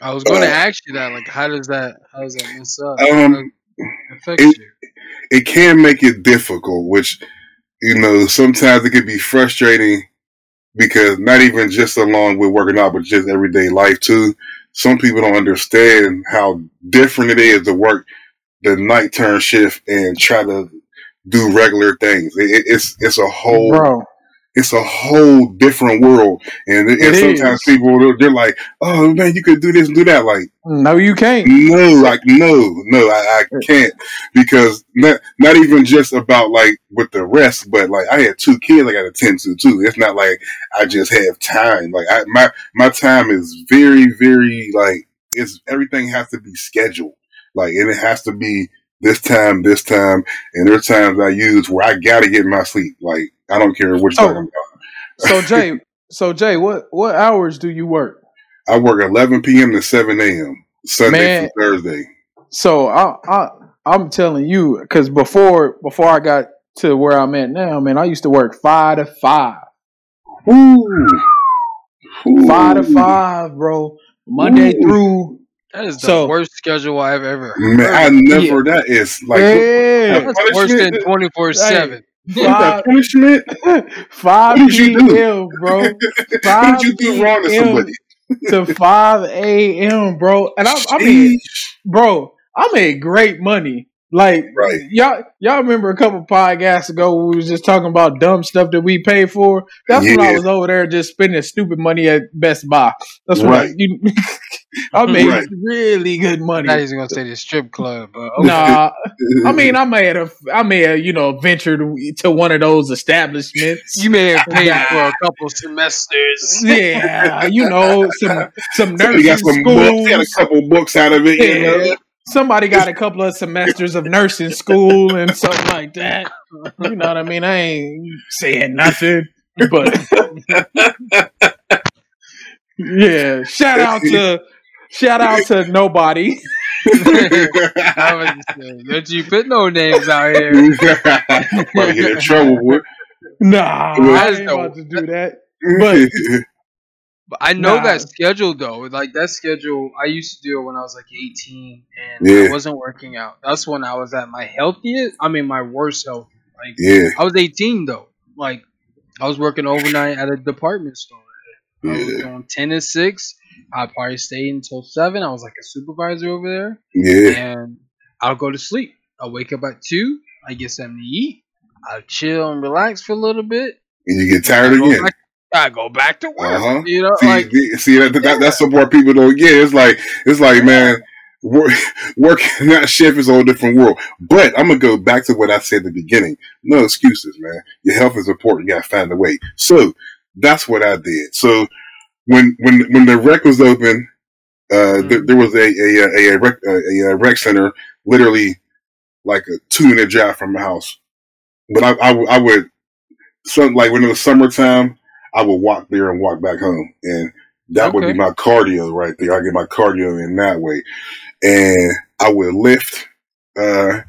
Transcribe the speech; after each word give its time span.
I 0.00 0.12
was 0.12 0.24
going 0.24 0.40
to 0.40 0.46
Uh, 0.46 0.50
ask 0.50 0.86
you 0.86 0.94
that. 0.94 1.12
Like, 1.12 1.28
how 1.28 1.48
does 1.48 1.66
that? 1.68 1.96
How 2.12 2.22
does 2.22 2.34
that 2.36 2.54
mess 2.56 2.78
up? 2.80 2.98
Um, 3.00 3.52
How 3.78 4.16
affects 4.16 4.44
it- 4.44 4.58
you? 4.58 4.70
it 5.30 5.46
can 5.46 5.80
make 5.80 6.02
it 6.02 6.22
difficult, 6.22 6.88
which 6.88 7.18
you 7.82 7.96
know 7.98 8.26
sometimes 8.26 8.84
it 8.84 8.90
can 8.90 9.04
be 9.06 9.18
frustrating 9.18 10.02
because 10.76 11.18
not 11.18 11.40
even 11.40 11.70
just 11.70 11.96
along 11.96 12.38
with 12.38 12.50
working 12.50 12.78
out, 12.78 12.92
but 12.94 13.02
just 13.04 13.28
everyday 13.28 13.68
life 13.68 14.00
too. 14.00 14.34
Some 14.72 14.98
people 14.98 15.20
don't 15.20 15.36
understand 15.36 16.24
how 16.30 16.60
different 16.90 17.30
it 17.32 17.38
is 17.38 17.62
to 17.64 17.74
work 17.74 18.06
the 18.62 18.76
night 18.76 19.12
turn 19.12 19.40
shift 19.40 19.82
and 19.88 20.18
try 20.18 20.42
to 20.44 20.70
do 21.28 21.56
regular 21.56 21.96
things. 21.96 22.36
It, 22.36 22.50
it- 22.50 22.64
it's 22.66 22.96
it's 23.00 23.18
a 23.18 23.28
whole 23.28 23.70
Bro, 23.70 24.02
it's 24.54 24.72
a 24.72 24.82
whole 24.82 25.48
different 25.54 26.00
world, 26.00 26.42
and, 26.68 26.88
and 26.88 27.16
sometimes 27.16 27.62
people 27.64 27.98
they're, 27.98 28.16
they're 28.18 28.30
like, 28.30 28.56
"Oh 28.80 29.12
man, 29.12 29.34
you 29.34 29.42
could 29.42 29.60
do 29.60 29.72
this 29.72 29.88
and 29.88 29.96
do 29.96 30.04
that." 30.04 30.24
Like 30.24 30.44
no, 30.64 30.96
you 30.96 31.14
can't. 31.14 31.46
no, 31.48 32.00
like 32.00 32.20
no, 32.24 32.72
no, 32.86 33.08
I, 33.08 33.12
I 33.12 33.42
eh. 33.42 33.58
can't 33.66 33.94
because 34.32 34.84
not 34.94 35.20
not 35.40 35.56
even 35.56 35.84
just 35.84 36.12
about 36.12 36.50
like 36.50 36.78
with 36.92 37.10
the 37.10 37.26
rest, 37.26 37.68
but 37.70 37.90
like 37.90 38.06
I 38.10 38.20
had 38.20 38.38
two 38.38 38.58
kids 38.60 38.88
I 38.88 38.92
got 38.92 39.02
to 39.02 39.12
tend 39.12 39.40
to 39.40 39.56
too. 39.56 39.82
It's 39.84 39.98
not 39.98 40.14
like 40.14 40.40
I 40.78 40.84
just 40.84 41.12
have 41.12 41.38
time. 41.40 41.90
Like 41.90 42.06
I, 42.08 42.22
my 42.28 42.50
my 42.76 42.90
time 42.90 43.30
is 43.30 43.64
very 43.68 44.06
very 44.20 44.70
like 44.72 45.08
it's 45.32 45.60
everything 45.66 46.08
has 46.08 46.28
to 46.30 46.40
be 46.40 46.54
scheduled. 46.54 47.14
Like 47.56 47.74
and 47.74 47.90
it 47.90 47.98
has 47.98 48.22
to 48.22 48.32
be 48.32 48.68
this 49.04 49.20
time, 49.20 49.62
this 49.62 49.82
time, 49.84 50.24
and 50.54 50.66
there's 50.66 50.86
times 50.86 51.20
I 51.20 51.28
use 51.28 51.70
where 51.70 51.86
I 51.86 51.94
gotta 51.98 52.28
get 52.28 52.44
my 52.46 52.64
sleep. 52.64 52.96
Like 53.00 53.22
I 53.50 53.58
don't 53.60 53.76
care 53.76 53.92
what 53.92 54.02
you're 54.02 54.10
So- 54.12 54.26
talking 54.34 54.48
about. 54.48 54.80
So 55.18 55.42
Jay, 55.56 55.80
so 56.10 56.32
Jay, 56.32 56.56
what 56.56 56.86
what 56.90 57.14
hours 57.14 57.58
do 57.58 57.70
you 57.70 57.86
work? 57.86 58.20
I 58.66 58.78
work 58.78 59.02
11 59.02 59.42
p.m. 59.42 59.72
to 59.72 59.82
7 59.82 60.18
a.m. 60.20 60.64
Sunday 60.86 61.18
Man. 61.18 61.50
through 61.54 61.80
Thursday. 61.82 62.04
So 62.50 62.88
I 62.88 63.14
I 63.28 63.48
I'm 63.86 64.08
telling 64.10 64.48
you, 64.48 64.78
because 64.80 65.08
before 65.10 65.76
before 65.82 66.08
I 66.08 66.18
got 66.18 66.46
to 66.78 66.96
where 66.96 67.18
I'm 67.18 67.34
at 67.34 67.50
now, 67.50 67.78
man, 67.80 67.98
I 67.98 68.04
used 68.04 68.22
to 68.24 68.30
work 68.30 68.56
five 68.60 68.96
to 68.98 69.04
five, 69.06 69.58
Ooh. 70.48 71.06
Ooh. 72.26 72.46
five 72.48 72.76
to 72.76 72.82
five, 72.82 73.54
bro, 73.54 73.96
Monday 74.26 74.74
Ooh. 74.76 74.80
through. 74.82 75.40
That 75.74 75.84
is 75.86 75.96
the 75.98 76.06
So- 76.06 76.28
worst 76.28 76.52
schedule 76.52 77.00
I've 77.00 77.24
ever 77.24 77.52
Man, 77.58 77.80
I 77.80 78.04
heard. 78.04 78.12
never. 78.14 78.62
That 78.64 78.84
is 78.88 79.20
like 79.26 79.40
yeah, 79.40 80.20
That's 80.20 80.54
worse 80.54 80.72
than 80.72 81.00
twenty 81.02 81.28
four 81.34 81.52
seven. 81.52 82.02
What 82.32 82.36
is 82.38 82.44
that 82.46 82.84
punishment. 82.86 83.44
five 84.10 84.58
What 84.58 84.68
did 84.70 84.78
you 84.78 84.98
do? 84.98 85.14
p.m., 85.14 85.48
bro, 85.60 85.80
what 85.82 86.44
five 86.44 86.78
did 86.80 86.86
you 86.88 86.96
do 86.96 87.22
wrong 87.24 87.42
to 87.42 87.50
somebody? 87.50 87.92
to 88.48 88.64
five 88.74 89.24
a.m., 89.28 90.16
bro, 90.16 90.50
and 90.56 90.66
I, 90.66 90.74
I 90.90 90.98
mean, 90.98 91.38
bro, 91.84 92.32
I 92.56 92.70
made 92.72 93.02
great 93.02 93.40
money. 93.40 93.88
Like 94.12 94.44
Right. 94.56 94.80
y'all, 94.90 95.24
y'all 95.40 95.56
remember 95.58 95.90
a 95.90 95.96
couple 95.96 96.24
podcasts 96.24 96.88
ago 96.88 97.26
we 97.26 97.34
was 97.36 97.48
just 97.48 97.64
talking 97.64 97.88
about 97.88 98.20
dumb 98.20 98.44
stuff 98.44 98.70
that 98.70 98.82
we 98.82 99.02
paid 99.02 99.32
for. 99.32 99.64
That's 99.88 100.06
when 100.06 100.20
I 100.20 100.32
was 100.34 100.46
over 100.46 100.68
there 100.68 100.86
just 100.86 101.10
spending 101.10 101.42
stupid 101.42 101.80
money 101.80 102.08
at 102.08 102.22
Best 102.32 102.68
Buy. 102.68 102.92
That's 103.26 103.40
when 103.40 103.50
Right. 103.50 103.70
I, 103.70 103.74
you, 103.76 103.98
I 104.92 105.06
made 105.10 105.26
Right. 105.28 105.48
Really 105.62 106.18
good 106.18 106.40
thought 106.40 106.64
he 106.64 106.68
money. 106.68 106.82
was 106.82 106.92
gonna 106.92 107.08
say 107.08 107.24
the 107.28 107.36
strip 107.36 107.70
club, 107.70 108.10
but 108.12 108.32
okay. 108.38 108.46
Nah, 108.48 108.92
I 109.46 109.52
mean 109.56 109.76
I 109.76 109.84
may 109.84 110.06
have, 110.06 110.32
I 110.52 110.62
may 110.62 110.80
have, 110.80 110.98
you 111.00 111.12
know, 111.12 111.38
ventured 111.38 111.80
to 112.18 112.30
one 112.30 112.52
of 112.52 112.60
those 112.60 112.90
establishments. 112.90 114.02
you 114.02 114.10
may 114.10 114.30
have 114.30 114.46
paid 114.46 114.72
for 114.88 114.96
a 115.08 115.12
couple 115.22 115.48
semesters. 115.48 116.62
yeah, 116.64 117.46
you 117.46 117.68
know, 117.68 118.08
some 118.18 118.48
some 118.72 118.96
nursing 118.96 119.22
got 119.24 119.38
some 119.40 119.62
books, 119.62 120.10
got 120.10 120.20
a 120.20 120.26
couple 120.36 120.68
books 120.68 120.96
out 120.96 121.12
of 121.12 121.26
it. 121.26 121.38
You 121.38 121.62
know? 121.62 121.76
Yeah. 121.76 121.94
Somebody 122.26 122.68
got 122.68 122.88
a 122.88 122.94
couple 122.94 123.22
of 123.22 123.36
semesters 123.36 123.94
of 123.94 124.06
nursing 124.06 124.50
school 124.50 125.14
and 125.14 125.36
something 125.36 125.66
like 125.66 125.92
that. 125.94 126.32
You 126.82 126.96
know 126.96 127.08
what 127.08 127.18
I 127.18 127.22
mean? 127.22 127.44
I 127.44 127.54
ain't 127.56 128.06
saying 128.30 128.74
nothing, 128.74 129.26
but 129.70 129.94
yeah. 132.78 133.42
Shout 133.44 133.80
out 133.80 134.00
to 134.02 134.42
shout 134.94 135.20
out 135.20 135.46
to 135.46 135.66
nobody. 135.68 136.38
I 136.86 138.14
was 138.16 138.28
just 138.46 138.58
saying, 138.60 138.84
Don't 138.88 139.10
you 139.10 139.24
put 139.24 139.46
no 139.48 139.68
names 139.70 140.08
out 140.08 140.34
here? 140.36 140.52
Might 141.74 141.94
get 141.94 142.10
in 142.12 142.20
trouble 142.20 142.58
with. 142.62 142.82
Nah, 143.40 143.94
Well, 143.98 144.14
I 144.14 144.24
that's 144.30 144.38
ain't 144.40 144.48
the- 144.48 144.54
about 144.54 144.74
to 144.76 144.84
do 144.84 145.06
that. 145.06 145.32
But- 145.78 146.42
But 147.26 147.38
I 147.40 147.54
know 147.54 147.76
Nah. 147.78 147.84
that 147.84 148.02
schedule 148.02 148.52
though. 148.54 148.80
Like 148.80 149.14
that 149.14 149.30
schedule, 149.30 149.92
I 149.98 150.04
used 150.08 150.42
to 150.42 150.46
do 150.50 150.60
it 150.60 150.64
when 150.64 150.76
I 150.76 150.80
was 150.82 150.94
like 150.94 151.06
18, 151.10 151.82
and 152.20 152.28
Yeah. 152.28 152.48
I 152.48 152.52
wasn't 152.52 152.76
working 152.76 153.16
out. 153.16 153.38
That's 153.42 153.66
when 153.66 153.82
I 153.82 153.94
was 153.94 154.12
at 154.12 154.28
my 154.28 154.44
healthiest. 154.44 155.16
I 155.18 155.28
mean, 155.28 155.46
my 155.46 155.62
worst 155.62 156.04
health. 156.06 156.28
Like 156.62 156.74
yeah, 156.76 157.08
I 157.18 157.24
was 157.24 157.34
18 157.34 157.86
though. 157.86 158.08
Like 158.36 158.62
I 159.22 159.26
was 159.26 159.38
working 159.38 159.66
overnight 159.66 160.18
at 160.18 160.28
a 160.30 160.36
department 160.36 160.98
store. 160.98 161.18
I 161.82 161.86
was 161.88 162.12
yeah, 162.12 162.18
doing 162.24 162.44
10 162.46 162.68
to 162.68 162.80
6. 162.82 163.34
I 163.72 163.86
probably 163.86 164.16
stay 164.18 164.48
until 164.48 164.82
7. 164.82 165.22
I 165.22 165.30
was 165.30 165.42
like 165.42 165.54
a 165.60 165.64
supervisor 165.64 166.28
over 166.30 166.48
there. 166.48 166.80
yeah. 166.94 167.52
And 167.52 167.76
I'll 168.20 168.36
go 168.36 168.50
to 168.50 168.58
sleep. 168.58 168.94
I'll 169.20 169.32
wake 169.32 169.52
up 169.52 169.64
at 169.64 169.82
2. 169.82 170.18
I 170.48 170.54
get 170.54 170.70
something 170.70 170.96
to 170.96 171.02
eat. 171.02 171.44
I'll 171.90 172.02
chill 172.02 172.50
and 172.50 172.62
relax 172.62 173.02
for 173.02 173.12
a 173.12 173.16
little 173.16 173.42
bit. 173.42 173.74
And 174.06 174.20
you 174.20 174.32
get 174.34 174.44
tired 174.46 174.72
again. 174.72 175.02
back, 175.02 175.14
I 175.54 175.70
go 175.70 175.88
back 175.88 176.20
to 176.20 176.28
work. 176.28 176.38
Uh-huh. 176.40 176.82
You 176.84 177.02
know, 177.02 177.16
See, 177.20 177.26
like 177.26 177.50
see 177.78 177.98
that, 177.98 178.12
that 178.12 178.40
that's 178.40 178.58
the 178.58 178.68
part 178.70 178.90
people 178.90 179.12
don't 179.14 179.36
get. 179.36 179.52
It's 179.52 179.72
like 179.72 179.98
it's 180.26 180.40
like 180.40 180.64
man, 180.64 180.96
work, 181.42 181.70
working 182.16 182.68
that 182.68 182.88
shift 182.88 183.18
is 183.18 183.28
a 183.28 183.32
whole 183.32 183.44
different 183.44 183.76
world. 183.76 183.98
But 184.20 184.58
I'm 184.58 184.68
gonna 184.68 184.78
go 184.78 184.96
back 184.96 185.24
to 185.26 185.34
what 185.34 185.50
I 185.50 185.58
said 185.58 185.78
at 185.78 185.84
the 185.84 185.92
beginning. 185.92 186.36
No 186.62 186.84
excuses, 186.84 187.36
man. 187.38 187.62
Your 187.82 187.96
health 187.96 188.16
is 188.16 188.28
important. 188.28 188.68
You 188.68 188.74
gotta 188.74 188.88
find 188.88 189.12
a 189.12 189.16
way. 189.16 189.38
So 189.56 189.94
that's 190.36 190.68
what 190.68 190.82
I 190.82 190.96
did. 190.96 191.34
So 191.34 191.66
when 192.26 192.56
when 192.60 192.92
when 192.92 193.06
the 193.06 193.18
rec 193.18 193.44
was 193.44 193.60
open, 193.60 194.08
uh, 194.72 195.02
there, 195.02 195.24
there 195.26 195.36
was 195.36 195.54
a 195.54 195.58
a 195.66 196.04
a, 196.04 196.34
a, 196.34 196.38
rec, 196.38 196.58
a, 196.66 197.00
a 197.12 197.16
rec 197.16 197.36
center 197.38 197.72
literally 198.06 198.56
like 199.24 199.44
a 199.48 199.58
two 199.70 199.88
minute 199.88 200.10
drive 200.10 200.36
from 200.36 200.52
my 200.52 200.60
house. 200.60 200.98
But 201.70 201.84
I 201.84 201.92
I 202.12 202.38
would 202.38 202.70
some 203.46 203.74
like 203.74 203.92
when 203.92 204.04
it 204.04 204.08
was 204.08 204.20
summertime, 204.20 204.98
I 205.34 205.42
would 205.42 205.56
walk 205.56 205.88
there 205.90 206.10
and 206.10 206.20
walk 206.20 206.40
back 206.42 206.58
home, 206.60 206.94
and 207.02 207.32
that 207.70 207.92
would 207.92 208.06
be 208.06 208.14
my 208.14 208.30
cardio 208.30 208.92
right 208.92 209.14
there. 209.18 209.32
I 209.34 209.42
get 209.44 209.54
my 209.54 209.66
cardio 209.66 210.22
in 210.24 210.36
that 210.36 210.60
way, 210.60 210.82
and 211.42 211.92
I 212.20 212.32
would 212.32 212.54
lift. 212.54 213.08
Uh, 213.58 214.00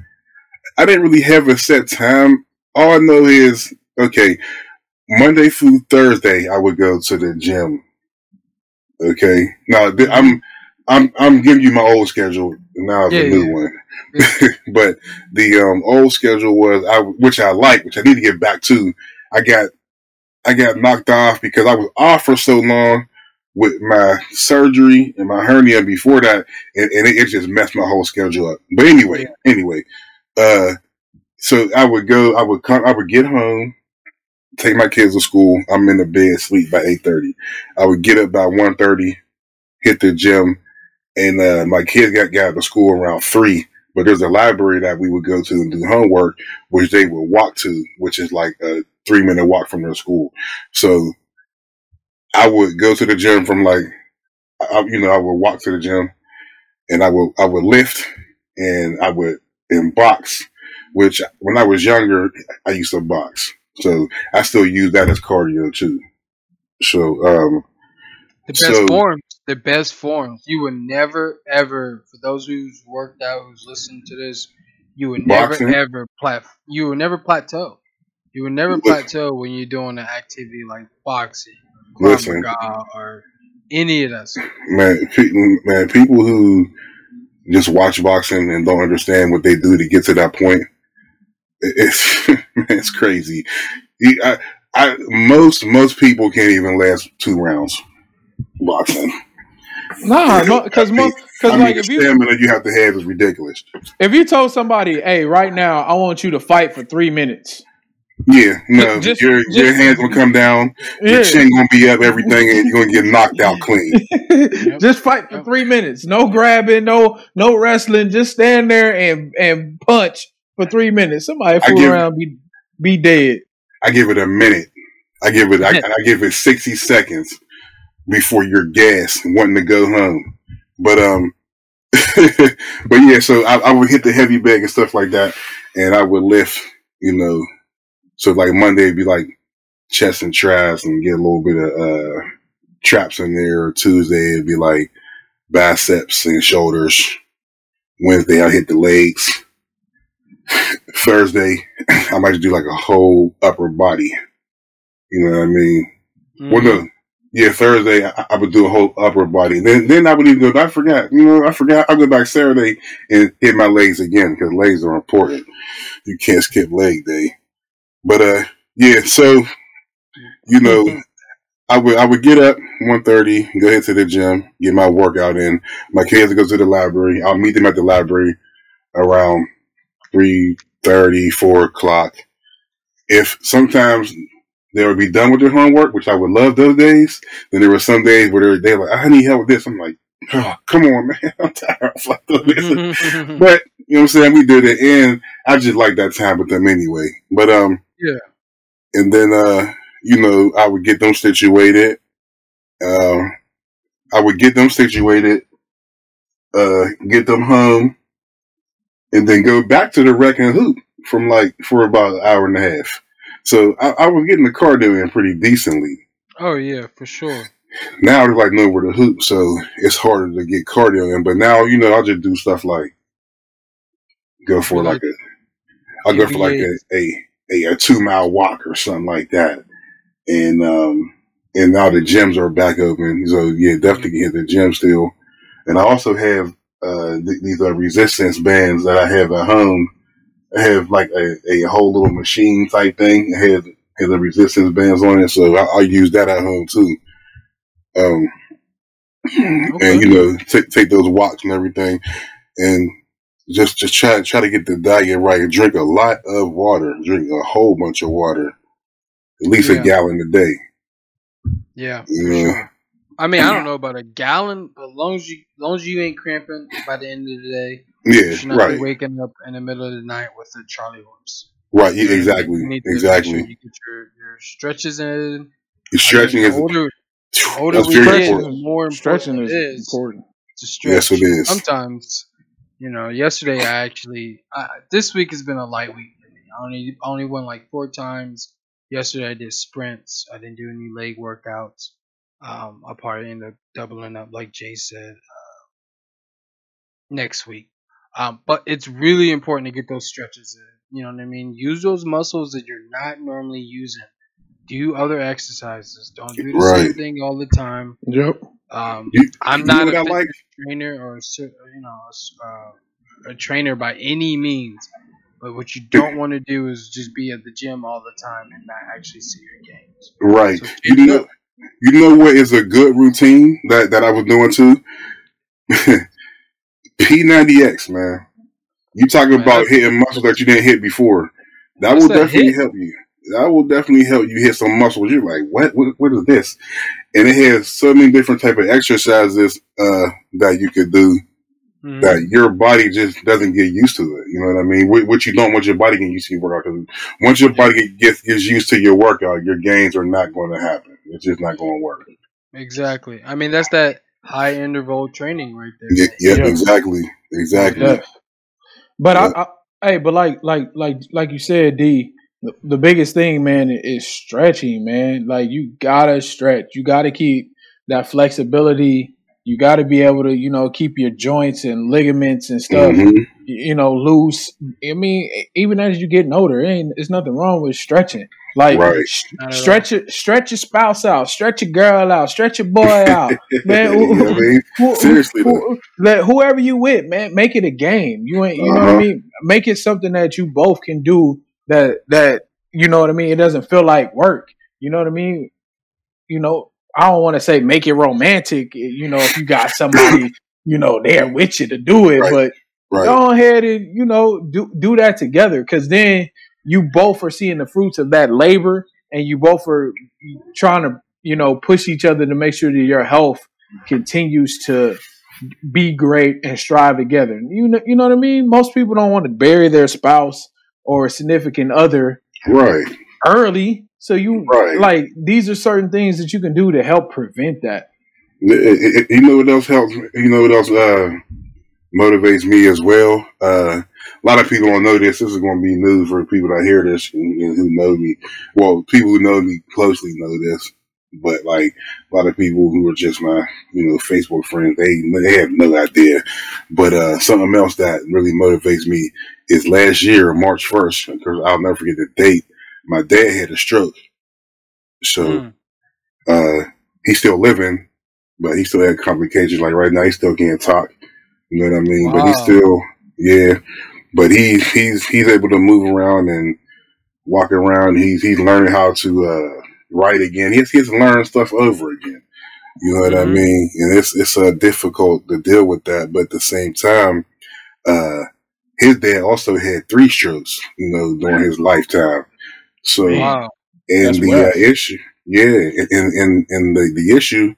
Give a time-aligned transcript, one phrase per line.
[0.78, 2.45] I didn't really have a set time.
[2.75, 4.38] All I know is okay.
[5.10, 7.84] Monday through Thursday, I would go to the gym.
[9.01, 10.41] Okay, now th- I'm
[10.88, 13.12] I'm I'm giving you my old schedule now.
[13.12, 13.53] The Yeah, new yeah.
[13.53, 13.71] one,
[14.73, 14.97] but
[15.34, 18.62] the um, old schedule was I which I like, which I need to get back
[18.63, 18.93] to.
[19.34, 19.69] I got
[20.45, 23.08] I got knocked off because I was off for so long
[23.55, 27.86] with my surgery and my hernia before that, and, and it, it just messed my
[27.88, 28.60] whole schedule up.
[28.75, 29.84] But anyway, anyway,
[30.38, 30.73] uh,
[31.38, 32.36] so I would go.
[32.36, 32.86] I would come.
[32.86, 33.75] I would get home,
[34.57, 35.63] take my kids to school.
[35.69, 37.35] I'm in the bed, sleep by eight thirty.
[37.77, 39.17] I would get up by one thirty,
[39.81, 40.59] hit the gym,
[41.15, 43.67] and uh, my kids got got to school around three.
[43.95, 46.37] But there's a library that we would go to and do homework,
[46.69, 50.31] which they would walk to, which is like a three minute walk from their school.
[50.73, 51.13] So
[52.35, 53.85] I would go to the gym from like,
[54.61, 56.11] I, you know, I would walk to the gym,
[56.89, 58.05] and I would I would lift,
[58.57, 59.37] and I would
[59.69, 60.43] in box,
[60.93, 62.29] which when I was younger
[62.65, 65.99] I used to box, so I still use that as cardio too.
[66.81, 67.63] So um,
[68.47, 70.43] The best So- forms, the best forms.
[70.47, 74.47] You would never ever, for those who's worked out, who's listening to this,
[74.95, 75.67] you would Boxing?
[75.67, 76.45] never ever plat.
[76.67, 77.79] You would never plateau.
[78.33, 81.53] You would never plateau when you're doing an activity like boxing,
[81.99, 82.43] Listen.
[82.93, 83.23] Or
[83.71, 84.49] any of that stuff.
[84.67, 85.07] man,
[85.65, 86.67] man, people who
[87.51, 90.63] just watch boxing and don't understand what they do to get to that point,
[91.61, 92.29] it's
[92.69, 93.43] it's crazy.
[94.23, 94.37] I,
[94.75, 97.81] I, most most people can't even last two rounds
[98.59, 99.11] boxing.
[100.01, 102.71] Nah, no, because I mean, because I mean, like if you stamina you have to
[102.71, 103.63] have is ridiculous.
[103.99, 107.63] if you told somebody, hey, right now I want you to fight for three minutes,
[108.27, 112.49] Yeah, no, Just- your your hands gonna come down, your chin gonna be up, everything,
[112.49, 113.93] and you're gonna get knocked out clean.
[114.79, 115.45] just fight for Yep.
[115.45, 116.05] three minutes.
[116.05, 118.09] No grabbing, no no wrestling.
[118.09, 121.25] Just stand there and and punch for three minutes.
[121.25, 122.37] Somebody I fool give- around, be
[122.79, 123.41] be dead.
[123.83, 124.69] I give it a minute.
[125.23, 125.61] I give it.
[125.61, 127.39] I, I give it sixty seconds
[128.07, 130.37] before your gas wanting to go home.
[130.79, 131.33] But um,
[132.15, 133.19] but yeah.
[133.19, 135.35] So I, I would hit the heavy bag and stuff like that,
[135.75, 136.59] and I would lift.
[137.01, 137.45] You know,
[138.15, 139.27] so like Monday it'd be like
[139.89, 142.21] chest and traps, and get a little bit of uh
[142.83, 143.63] traps in there.
[143.65, 144.91] Or Tuesday it'd be like
[145.49, 147.09] biceps and shoulders.
[148.01, 149.44] Wednesday I hit the legs.
[150.97, 154.12] Thursday I might do like a whole upper body.
[155.12, 155.91] You know what I mean?
[156.49, 156.86] Well, Mm-hmm.
[156.86, 156.88] no.
[157.34, 159.60] Yeah, Thursday I, I would do a whole upper body.
[159.60, 160.60] Then then I would even go.
[160.60, 161.12] I forgot.
[161.12, 161.86] You know, I forgot.
[161.89, 162.79] I go back Saturday
[163.10, 165.45] and hit my legs again because legs are important.
[166.05, 167.36] You can't skip leg day.
[168.03, 168.43] But uh,
[168.75, 169.01] yeah.
[169.01, 169.43] So
[170.47, 171.01] you know,
[171.69, 174.89] I would I would get up one thirty, go ahead to the gym, get my
[174.89, 175.62] workout in.
[175.93, 177.23] My kids would go to the library.
[177.23, 178.36] I'll meet them at the library
[178.95, 179.47] around
[180.15, 182.15] three thirty, four o'clock.
[183.08, 184.13] If sometimes
[184.73, 187.21] they would be done with their homework, which I would love those days.
[187.51, 189.67] Then there were some days where they're, they're like, I need help with this.
[189.67, 189.97] I'm like,
[190.34, 191.34] oh, come on, man.
[191.39, 192.65] I'm tired of like doing this.
[192.65, 193.39] Mhm.
[193.39, 194.34] But you know what I'm saying?
[194.34, 197.08] We did it and I just like that time with them anyway.
[197.32, 198.19] But um Yeah.
[198.95, 199.73] And then uh,
[200.04, 201.99] you know, I would get them situated.
[202.86, 203.32] Um
[204.13, 205.43] I would get them situated,
[206.54, 207.97] uh, get them home,
[209.13, 212.45] and then go back to the rec and hoop from like for about an hour
[212.45, 213.01] and a half.
[213.43, 216.07] So I, I was getting the cardio in pretty decently.
[216.39, 217.43] oh yeah, for sure.
[218.01, 221.23] Now there's like nowhere to hoop, so it's harder to get cardio in.
[221.23, 222.95] But now, you know, I'll just do stuff like
[224.47, 225.13] go for like a,
[226.05, 229.63] I'll go for like a, a, a, a two mile walk or something like that.
[230.27, 231.13] And, um,
[231.53, 233.25] and now the gyms are back open.
[233.27, 235.11] So yeah, definitely can hit the gym still.
[235.67, 236.55] And I also have,
[236.86, 239.89] uh, th- these are resistance bands that I have at home.
[240.58, 243.34] I have like a, a whole little machine type thing.
[243.38, 243.65] I have,
[243.98, 245.30] have the resistance bands on it.
[245.30, 246.98] So I, I use that at home too.
[247.98, 248.28] Um,
[249.28, 249.91] Okay.
[249.91, 252.00] and you know, take take those walks and everything,
[252.58, 252.89] and
[253.50, 255.50] just just try try to get the diet right.
[255.50, 256.93] Drink a lot of water.
[257.04, 258.50] Drink a whole bunch of water,
[259.43, 259.78] at least Yeah.
[259.80, 260.54] a gallon a day.
[261.76, 262.06] Yeah.
[262.06, 262.71] sure.
[263.17, 265.75] I mean, I don't know about a gallon, but as long as you, as long
[265.75, 267.86] as you ain't cramping by the end of the day,
[268.23, 270.49] you Yeah, should not right, be waking up in the middle of the night with
[270.58, 271.51] a Charlie horse.
[271.71, 271.95] right.
[271.95, 273.23] Yeah, You exactly, need to make exactly.
[273.23, 275.51] sure you get your, your stretches in.
[275.91, 276.89] Your stretching I is mean, the older,
[277.43, 278.62] the older that's we very get, the important.
[278.62, 280.25] more important Stretching it is is important.
[280.58, 280.93] to stretch.
[280.93, 281.47] Yes, it is.
[281.47, 282.28] Sometimes,
[282.80, 286.41] you know, yesterday I actually, I, this week has been a light week for me.
[286.58, 288.54] I only, I only went like four times.
[288.89, 290.28] Yesterday I did sprints.
[290.34, 291.89] I didn't do any leg workouts.
[292.41, 295.56] Um, I'll probably end up doubling up, like Jay said, uh,
[297.10, 297.69] next week.
[298.17, 300.98] Um, but it's really important to get those stretches in.
[300.98, 301.54] You know what I mean?
[301.54, 304.04] Use those muscles that you're not normally using.
[304.67, 306.12] Do other exercises.
[306.15, 307.98] Don't do the same thing all the time.
[308.08, 308.41] Yep.
[308.71, 310.28] Um, You- I'm you not a like?
[310.63, 312.00] trainer or a you know
[312.43, 314.88] uh, a trainer by any means,
[315.41, 318.15] but what you don't want to do is just be at the gym all the
[318.24, 320.13] time and not actually see your gains.
[320.21, 320.58] Right.
[320.60, 321.28] So You know.
[321.81, 324.83] You know what is a good routine that that I was doing too.
[327.01, 328.27] P90X, man.
[328.93, 331.31] You talking Man, about hitting muscles that you didn't hit before.
[331.79, 332.55] that will definitely hit?
[332.55, 332.95] help you.
[333.33, 335.11] That will definitely help you hit some muscles.
[335.11, 335.75] You're like, what?
[335.75, 336.57] What, what is this?
[337.15, 341.19] And it has so many different type of exercises uh, that you could do
[341.83, 342.01] Mhm.
[342.01, 344.25] that your body just doesn't get used to it.
[344.29, 344.87] You know what I mean?
[344.89, 346.73] What, what you don't want your body getting used to your workout.
[346.73, 346.87] Because
[347.21, 350.51] once your body get, gets gets used to your workout, your gains are not going
[350.53, 350.94] to happen.
[351.05, 352.05] It's just not going to work.
[352.53, 353.21] Exactly.
[353.23, 355.89] I mean, that's that high interval training right there.
[355.91, 356.47] Yeah, yep, Yeah.
[356.47, 357.83] exactly, exactly.
[357.85, 358.01] Yeah.
[358.99, 359.31] But Yeah.
[359.35, 362.11] I, I, hey, but like, like, like, like you said, D.
[362.41, 365.25] The, the biggest thing, man, is stretching, man.
[365.27, 366.65] Like you gotta stretch.
[366.75, 367.51] You gotta keep
[367.87, 369.15] that flexibility.
[369.45, 373.25] You gotta be able to, you know, keep your joints and ligaments and stuff, Mhm.
[373.45, 374.51] you know, loose.
[374.87, 378.27] I mean, even as you're getting older, it ain't there's nothing wrong with stretching.
[378.57, 378.97] Like Right.
[378.99, 379.61] s- Not at all.
[379.61, 383.33] stretch your stretch your spouse out, stretch your girl out, stretch your boy out,
[383.65, 383.93] man.
[383.99, 384.61] you know what I mean?
[384.77, 388.23] Who- who- Seriously, who- let whoever you with, man, make it a game.
[388.25, 388.95] You ain't, you know what Uh-huh.
[388.95, 389.23] I mean.
[389.43, 391.41] Make it something that you both can do.
[391.67, 393.29] That that you know what I mean.
[393.29, 394.49] It doesn't feel like work.
[394.79, 395.49] You know what I mean.
[396.29, 398.73] You know, I don't want to say make it romantic.
[398.73, 400.31] You know, if you got somebody,
[400.65, 402.31] you know, there with you to do it, Right.
[402.31, 402.51] but
[402.91, 403.05] Right.
[403.05, 406.29] go ahead and you know do do that together because then
[406.65, 409.93] you both are seeing the fruits of that labor and you both are
[410.56, 413.47] trying to you know push each other to make sure that your health
[413.88, 414.97] continues to
[415.71, 419.12] be great and strive together you know you know what i mean most people don't
[419.12, 420.47] want to bury their spouse
[420.84, 422.86] or significant other Right.
[423.25, 424.78] early so you Right.
[424.80, 427.89] like these are certain things that you can do to help prevent that
[428.41, 429.93] It- it- it- You know what else helps?
[429.95, 431.10] You know what else uh,
[431.97, 433.25] motivates me as well?
[433.41, 435.19] Uh, a lot of people don't know this.
[435.19, 437.95] This is going to be news for people that hear this and, and who know
[437.97, 438.17] me.
[438.55, 440.71] Well, people who know me closely know this,
[441.13, 441.73] but like
[442.12, 445.51] a lot of people who are just my, you know, Facebook friends, they they have
[445.51, 446.23] no idea.
[446.71, 449.12] But uh, something else that really motivates me
[449.49, 452.45] is last year, March first, because I'll never forget the date.
[452.86, 453.95] My dad had a stroke,
[455.03, 455.53] so Mm.
[456.27, 456.69] uh,
[457.05, 457.89] he's still living,
[458.39, 459.62] but he still had complications.
[459.62, 460.91] Like right now, he still can't talk.
[461.49, 462.12] You know what I mean?
[462.12, 462.81] But he's still,
[463.17, 463.55] yeah.
[464.15, 466.58] But he he's he's able to move around and
[467.25, 467.97] walk around.
[467.97, 470.53] He's he's learning how to uh, write again.
[470.53, 472.23] He's he's he has to learn stuff over again.
[472.81, 473.27] You know what I Mhm.
[473.27, 473.71] mean?
[473.75, 477.25] And it's it's uh, difficult to deal with that, but at the same time,
[477.88, 478.23] uh,
[478.79, 480.60] his dad also had three strokes.
[480.77, 482.25] You know, during his lifetime.
[482.84, 483.49] So Wow.
[483.89, 487.55] and That's the uh, issue, yeah, and and and the the issue,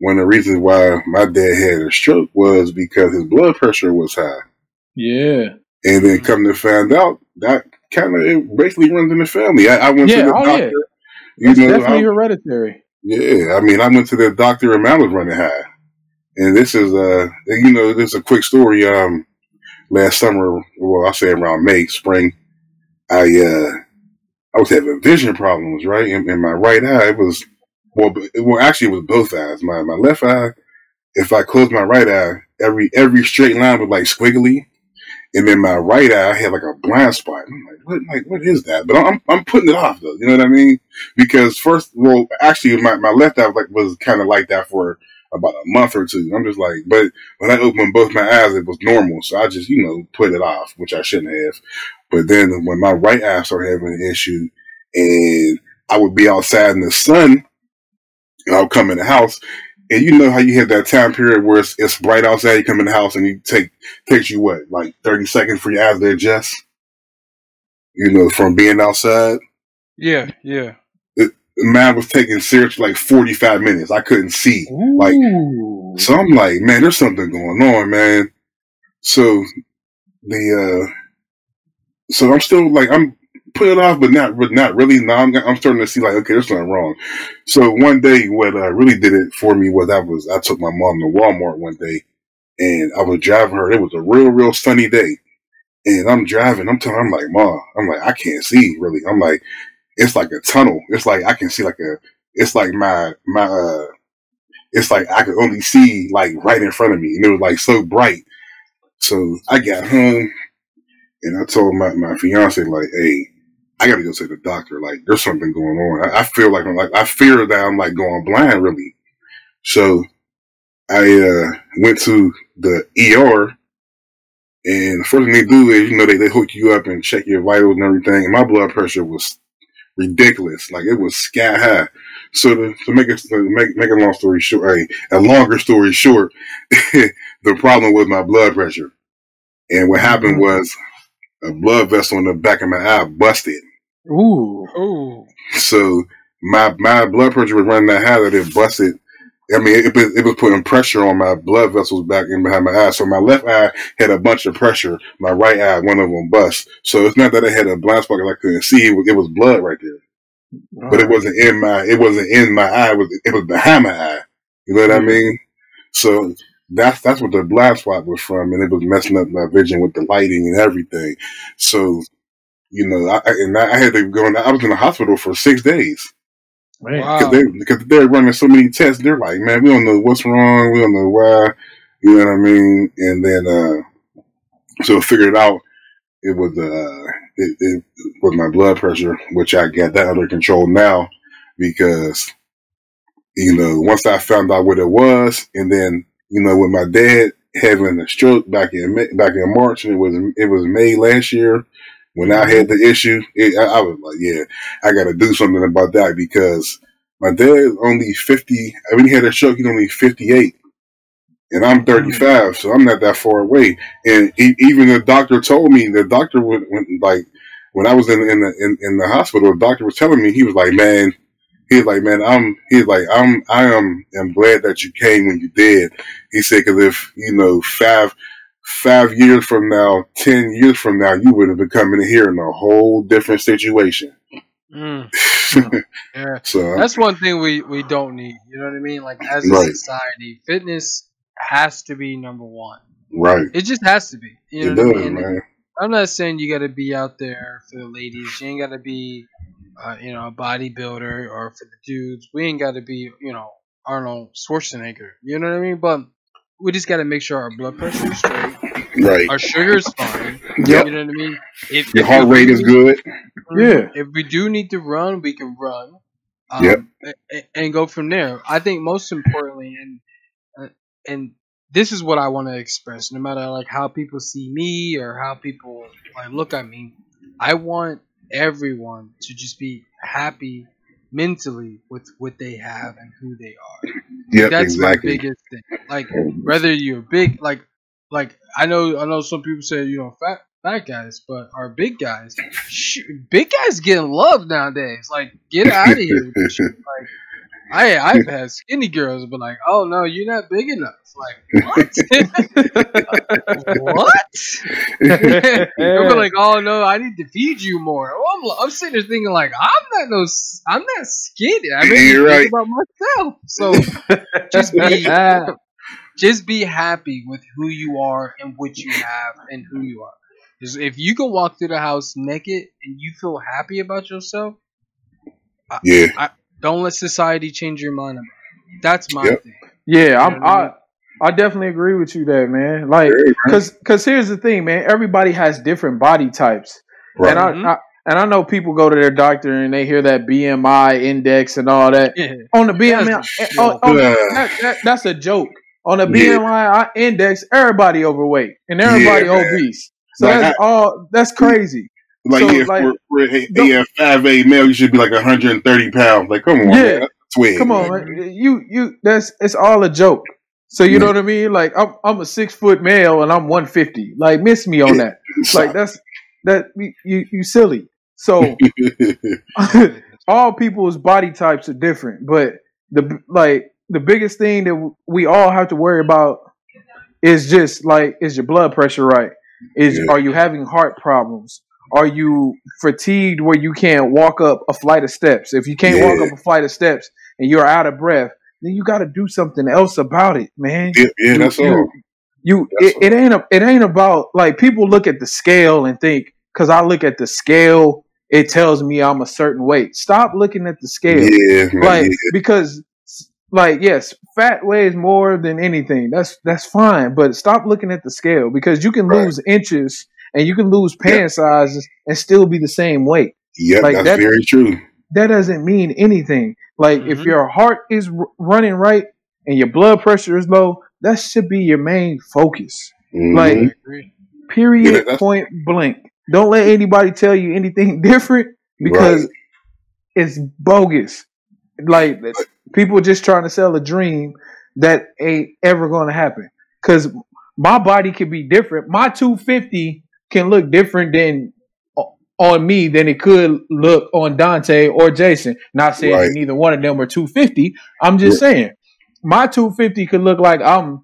[0.00, 3.92] one of the reasons why my dad had a stroke was because his blood pressure
[3.94, 4.40] was high,
[4.96, 5.48] yeah
[5.84, 9.68] and then come to find out that kind of it basically runs in the family.
[9.68, 10.64] I, I went Yeah, to the oh, doctor.
[10.68, 10.70] yeah.
[11.38, 14.82] You that's know, definitely I, hereditary yeah, I mean, I went to the doctor and
[14.82, 15.62] mine was running high,
[16.36, 18.86] and this is uh, you know, this is a quick story.
[18.86, 19.26] Um,
[19.90, 22.32] last summer, well, I say around May, spring,
[23.10, 23.72] I uh,
[24.56, 26.08] I was having vision problems, right?
[26.08, 27.44] In, in my right eye, it was
[27.94, 29.62] well, well, actually, it was both eyes.
[29.62, 30.48] My my left eye,
[31.14, 34.66] if I closed my right eye, every every straight line was like squiggly,
[35.34, 37.44] and then my right eye, had like a blind spot.
[37.46, 38.86] I'm like, what, like what is that?
[38.86, 40.14] But I'm I'm putting it off though.
[40.18, 40.78] You know what I mean?
[41.16, 44.98] Because first, well, actually, my my left eye like was kind of like that for
[45.32, 46.30] about a month or two.
[46.34, 47.06] I'm just like, but
[47.38, 49.20] when I opened both my eyes, it was normal.
[49.22, 51.60] So I just, you know, put it off, which I shouldn't have.
[52.10, 54.48] But then when my right eye started having an issue
[54.94, 57.44] and I would be outside in the sun
[58.46, 59.38] and I'll come in the house
[59.90, 62.64] and you know how you have that time period where it's, it's bright outside, you
[62.64, 63.70] come in the house and you take,
[64.08, 66.54] takes you what, like 30 seconds for your eyes to adjust?
[67.94, 69.38] You know, from being outside.
[69.96, 70.30] Yeah.
[70.42, 70.74] Yeah.
[71.56, 73.90] Mine was taking seriously like 45 minutes.
[73.92, 74.66] I couldn't see.
[74.70, 75.14] Like,
[76.00, 78.32] So I'm like, man, there's something going on, man.
[79.02, 79.44] So
[80.24, 80.92] the uh
[82.10, 83.16] so I'm still like I'm
[83.54, 85.00] putting it off, but not but not really.
[85.04, 86.94] Now I'm I'm starting to see like, okay, there's something wrong.
[87.46, 90.60] So one day, what uh, really did it for me was I was I took
[90.60, 92.02] my mom to Walmart one day,
[92.58, 93.72] and I was driving her.
[93.72, 95.18] It was a real real sunny day,
[95.86, 96.68] and I'm driving.
[96.68, 99.00] I'm telling, I'm like, mom, I'm like, I can't see really.
[99.08, 99.42] I'm like,
[99.96, 100.80] it's like a tunnel.
[100.90, 101.96] It's like I can see like a.
[102.34, 103.44] It's like my my.
[103.46, 103.86] uh
[104.72, 107.40] it's like I could only see like right in front of me, and it was
[107.40, 108.22] like so bright.
[109.00, 110.32] So I got home,
[111.22, 113.28] and I told my my fiance like, "Hey,
[113.80, 114.80] I got to go to the doctor.
[114.80, 116.10] Like, there's something going on.
[116.10, 118.94] I, I feel like I'm like I fear that I'm like going blind, really."
[119.64, 120.04] So
[120.90, 123.56] I uh went to the ER,
[124.64, 127.02] and the first thing they do is you know they they hook you up and
[127.04, 128.14] check your vitals and everything.
[128.24, 129.38] And my blood pressure was
[129.96, 131.88] ridiculous, like it was sky high.
[132.34, 134.78] So to, to make it to make make a long story short,
[135.12, 136.32] a, a longer story short,
[136.70, 138.92] the problem was my blood pressure,
[139.70, 140.76] and what happened was
[141.44, 143.62] a blood vessel in the back of my eye busted.
[144.10, 144.66] Ooh.
[144.76, 145.26] Ooh.
[145.52, 146.04] So
[146.42, 148.98] my my blood pressure was running that high that it busted.
[149.54, 152.64] I mean, it, it, it was putting pressure on my blood vessels back in behind
[152.64, 152.90] my eye.
[152.90, 154.98] So my left eye had a bunch of pressure.
[155.20, 156.68] My right eye, one of them bust.
[156.82, 158.86] So it's not that I had a blind spot 'cause I couldn't see.
[158.86, 161.84] It was, it was blood right there, but it wasn't in my.
[161.84, 162.92] It wasn't in my eye.
[162.92, 164.20] It was it was behind my eye.
[164.66, 165.06] You know what I hmm.
[165.06, 165.38] mean?
[165.92, 166.34] So
[166.70, 169.80] that's that's what the blind spot was from, and it was messing up my vision
[169.80, 171.16] with the lighting and everything.
[171.58, 172.02] So
[172.70, 174.26] you know, I, I- and I, had to go.
[174.26, 176.12] In, I was in the hospital for six days.
[176.80, 177.18] Wow.
[177.18, 179.02] because they because they're running so many tests.
[179.02, 180.72] They're like, man, we don't know what's wrong.
[180.72, 181.50] We don't know why.
[182.02, 182.92] You know what I mean?
[182.98, 183.82] And then uh,
[184.84, 185.60] so I figured out
[186.22, 187.04] it was uh
[187.36, 187.84] it, it
[188.22, 191.08] was my blood pressure, which I got that under control now
[191.58, 192.32] because
[193.36, 196.84] you know once I found out what it was, and then you know with my
[196.90, 200.96] dad having a stroke back in back in March, and it was it was May
[200.96, 201.64] last year
[202.14, 202.78] when I had mm-hmm.
[202.78, 203.20] the issue.
[203.34, 204.44] It, I, I was like, yeah,
[204.82, 206.80] I got to do something about that because
[207.20, 208.74] my dad only fifty.
[208.92, 210.56] When he had a stroke, he's only fifty eight.
[211.50, 212.10] And I'm mm-hmm.
[212.10, 213.78] 35, so I'm not that far away.
[214.04, 217.20] And e even the doctor told me the doctor would when, like
[217.74, 220.32] when I was in in the in, in the hospital, the doctor was telling me
[220.32, 221.12] he was like, man,
[221.68, 225.26] he was like, man, I'm he's like, I'm I am am glad that you came
[225.26, 225.92] when you did.
[226.32, 228.14] He said, because if you know five
[228.82, 232.38] five years from now, ten years from now, you would have been coming here in
[232.38, 234.14] a whole different situation.
[234.72, 235.10] Mm.
[236.14, 236.40] Yeah.
[236.42, 238.36] so That's one thing we, we don't need.
[238.48, 239.02] You know what I mean?
[239.02, 239.72] Like as a Right.
[239.74, 241.08] society, fitness
[241.38, 242.80] has to be number one.
[243.12, 244.38] right, It just has to be.
[244.50, 245.14] You it know what I mean?
[245.14, 245.42] Man.
[245.80, 248.40] I'm not saying you got to be out there for the ladies.
[248.40, 249.28] You ain't got to be,
[249.82, 252.28] uh, you know, a bodybuilder or for the dudes.
[252.32, 253.50] We ain't got to be, you know,
[253.86, 255.10] Arnold Schwarzenegger.
[255.22, 255.76] You know what I mean?
[255.76, 256.00] But
[256.60, 258.56] we just got to make sure our blood pressure is straight,
[258.96, 260.40] Right, our sugar's fine.
[260.66, 260.86] Yep.
[260.86, 261.38] You know what I mean?
[261.70, 263.02] If, your if heart rate do is need- good.
[263.56, 263.88] Yeah.
[263.94, 265.94] If we do need to run, we can run.
[266.50, 266.78] Um, Yep.
[267.04, 268.40] a- a- And go from there.
[268.48, 270.00] I think most importantly, and
[270.58, 270.68] uh,
[271.08, 271.32] and
[271.72, 273.10] this is what I want to express.
[273.12, 276.94] No matter like how people see me or how people like look at me,
[277.40, 278.00] I want
[278.34, 280.66] everyone to just be happy
[281.12, 284.02] mentally with what they have and who they are.
[284.32, 285.10] Yep, That's exactly.
[285.10, 285.62] my biggest thing.
[285.88, 286.08] Like
[286.42, 287.60] whether you're big, like
[288.10, 291.68] like I know I know some people say you know fat fat guys, but our
[291.68, 292.34] big guys,
[292.68, 295.08] sh- big guys getting love nowadays.
[295.10, 296.24] Like get out of here.
[296.24, 296.72] with this shit.
[297.00, 297.08] Like
[297.72, 300.94] I I've had skinny girls, but like oh no, you're not big enough.
[301.16, 301.94] Like what?
[303.80, 304.30] what?
[305.94, 308.10] They'll be like, oh no, I need to feed you more.
[308.18, 311.68] Well, I'm, I'm sitting there thinking like, I'm not no, s- I'm not skinny.
[311.76, 312.48] I mean, You're right.
[312.48, 313.34] about myself.
[313.46, 313.88] So
[314.52, 315.14] just be,
[316.18, 320.14] just be happy with who you are and what you have and who you are.
[320.60, 324.54] 'Cause if you can walk through the house naked and you feel happy about yourself,
[325.82, 326.06] Yeah,
[326.60, 328.18] don't let society change your mind.
[328.18, 328.82] About it.
[328.82, 329.42] That's my Yep.
[329.42, 329.54] thing.
[329.86, 330.74] Yeah, I'm, You I mean?
[331.22, 332.88] I I definitely agree with you there, man.
[332.88, 333.12] Like,
[333.48, 334.84] cause cause here's the thing, man.
[334.88, 336.80] Everybody has different body types,
[337.18, 337.30] right.
[337.30, 337.66] and I, Mhm.
[337.66, 341.56] I and I know people go to their doctor and they hear that BMI index
[341.56, 342.12] and all that.
[342.16, 342.34] Yeah.
[342.52, 344.18] On the BMI, That's a on, on- joke.
[344.34, 345.48] that, that, that's a joke.
[345.86, 346.36] On the Yeah.
[346.38, 349.90] BMI index, everybody overweight and everybody Yeah, obese.
[350.16, 351.08] So Like, that's all.
[351.12, 351.88] That's crazy.
[352.26, 354.98] like, so, yeah, like, for, for a, don't- a five eight male, you should be
[354.98, 356.28] like 130 pounds.
[356.28, 356.98] Like, come on, Yeah.
[357.00, 357.56] man, twig.
[357.58, 358.32] Come on, man.
[358.32, 360.24] You you that's it's all a joke.
[360.74, 361.52] So you know what I mean?
[361.52, 364.14] Like I'm I'm a six foot male and I'm one fifty.
[364.18, 365.20] Like miss me on that.
[365.54, 365.98] Like that's
[366.44, 367.86] that you you silly.
[368.16, 368.56] So
[370.28, 372.54] all people's body types are different, but
[372.90, 376.38] the like the biggest thing that we all have to worry about
[377.22, 379.30] is just like is your blood pressure right?
[379.76, 380.12] Is Yeah.
[380.12, 381.62] are you having heart problems?
[381.92, 385.54] Are you fatigued where you can't walk up a flight of steps?
[385.54, 387.08] If you can't walk up a flight of steps
[387.38, 388.32] and you're out of breath,
[388.64, 390.92] then you got to do something else about it, man.
[390.96, 391.88] yeah, yeah, that's you, all.
[392.42, 395.86] You, That's it, it ain't a, it ain't about like people look at the scale
[395.86, 399.96] and think because I look at the scale, it tells me I'm a certain weight.
[399.96, 402.16] Stop looking at the scale, Yeah, like yeah.
[402.32, 402.82] because
[403.50, 406.10] like yes, fat weighs more than anything.
[406.10, 409.24] That's that's fine, but stop looking at the scale because you can Right.
[409.24, 411.10] lose inches and you can lose Yeah.
[411.20, 413.36] pant sizes and still be the same weight.
[413.56, 414.78] Yep, like that's that- very true.
[415.14, 416.56] That doesn't mean anything.
[416.78, 417.24] Like if Mhm.
[417.26, 419.04] your heart is r- running right
[419.46, 422.92] and your blood pressure is low, that should be your main focus.
[423.14, 423.36] Mhm.
[423.36, 423.76] Like,
[424.50, 425.06] Period.
[425.08, 425.96] Yeah, point blank.
[426.30, 429.30] Don't let anybody tell you anything different because Right.
[430.16, 431.24] it's bogus.
[431.82, 432.20] Like
[432.74, 434.34] people just trying to sell a dream
[434.76, 436.50] that ain't ever going to happen.
[436.82, 437.08] Because
[437.56, 438.88] my body could be different.
[438.88, 441.52] My 250 can look different than
[442.52, 445.56] on me than it could look on Dante or Jason.
[445.72, 446.28] Not saying Right.
[446.32, 447.74] neither one of them are 250.
[448.02, 448.70] I'm just saying
[449.22, 451.02] my 250 could look like I'm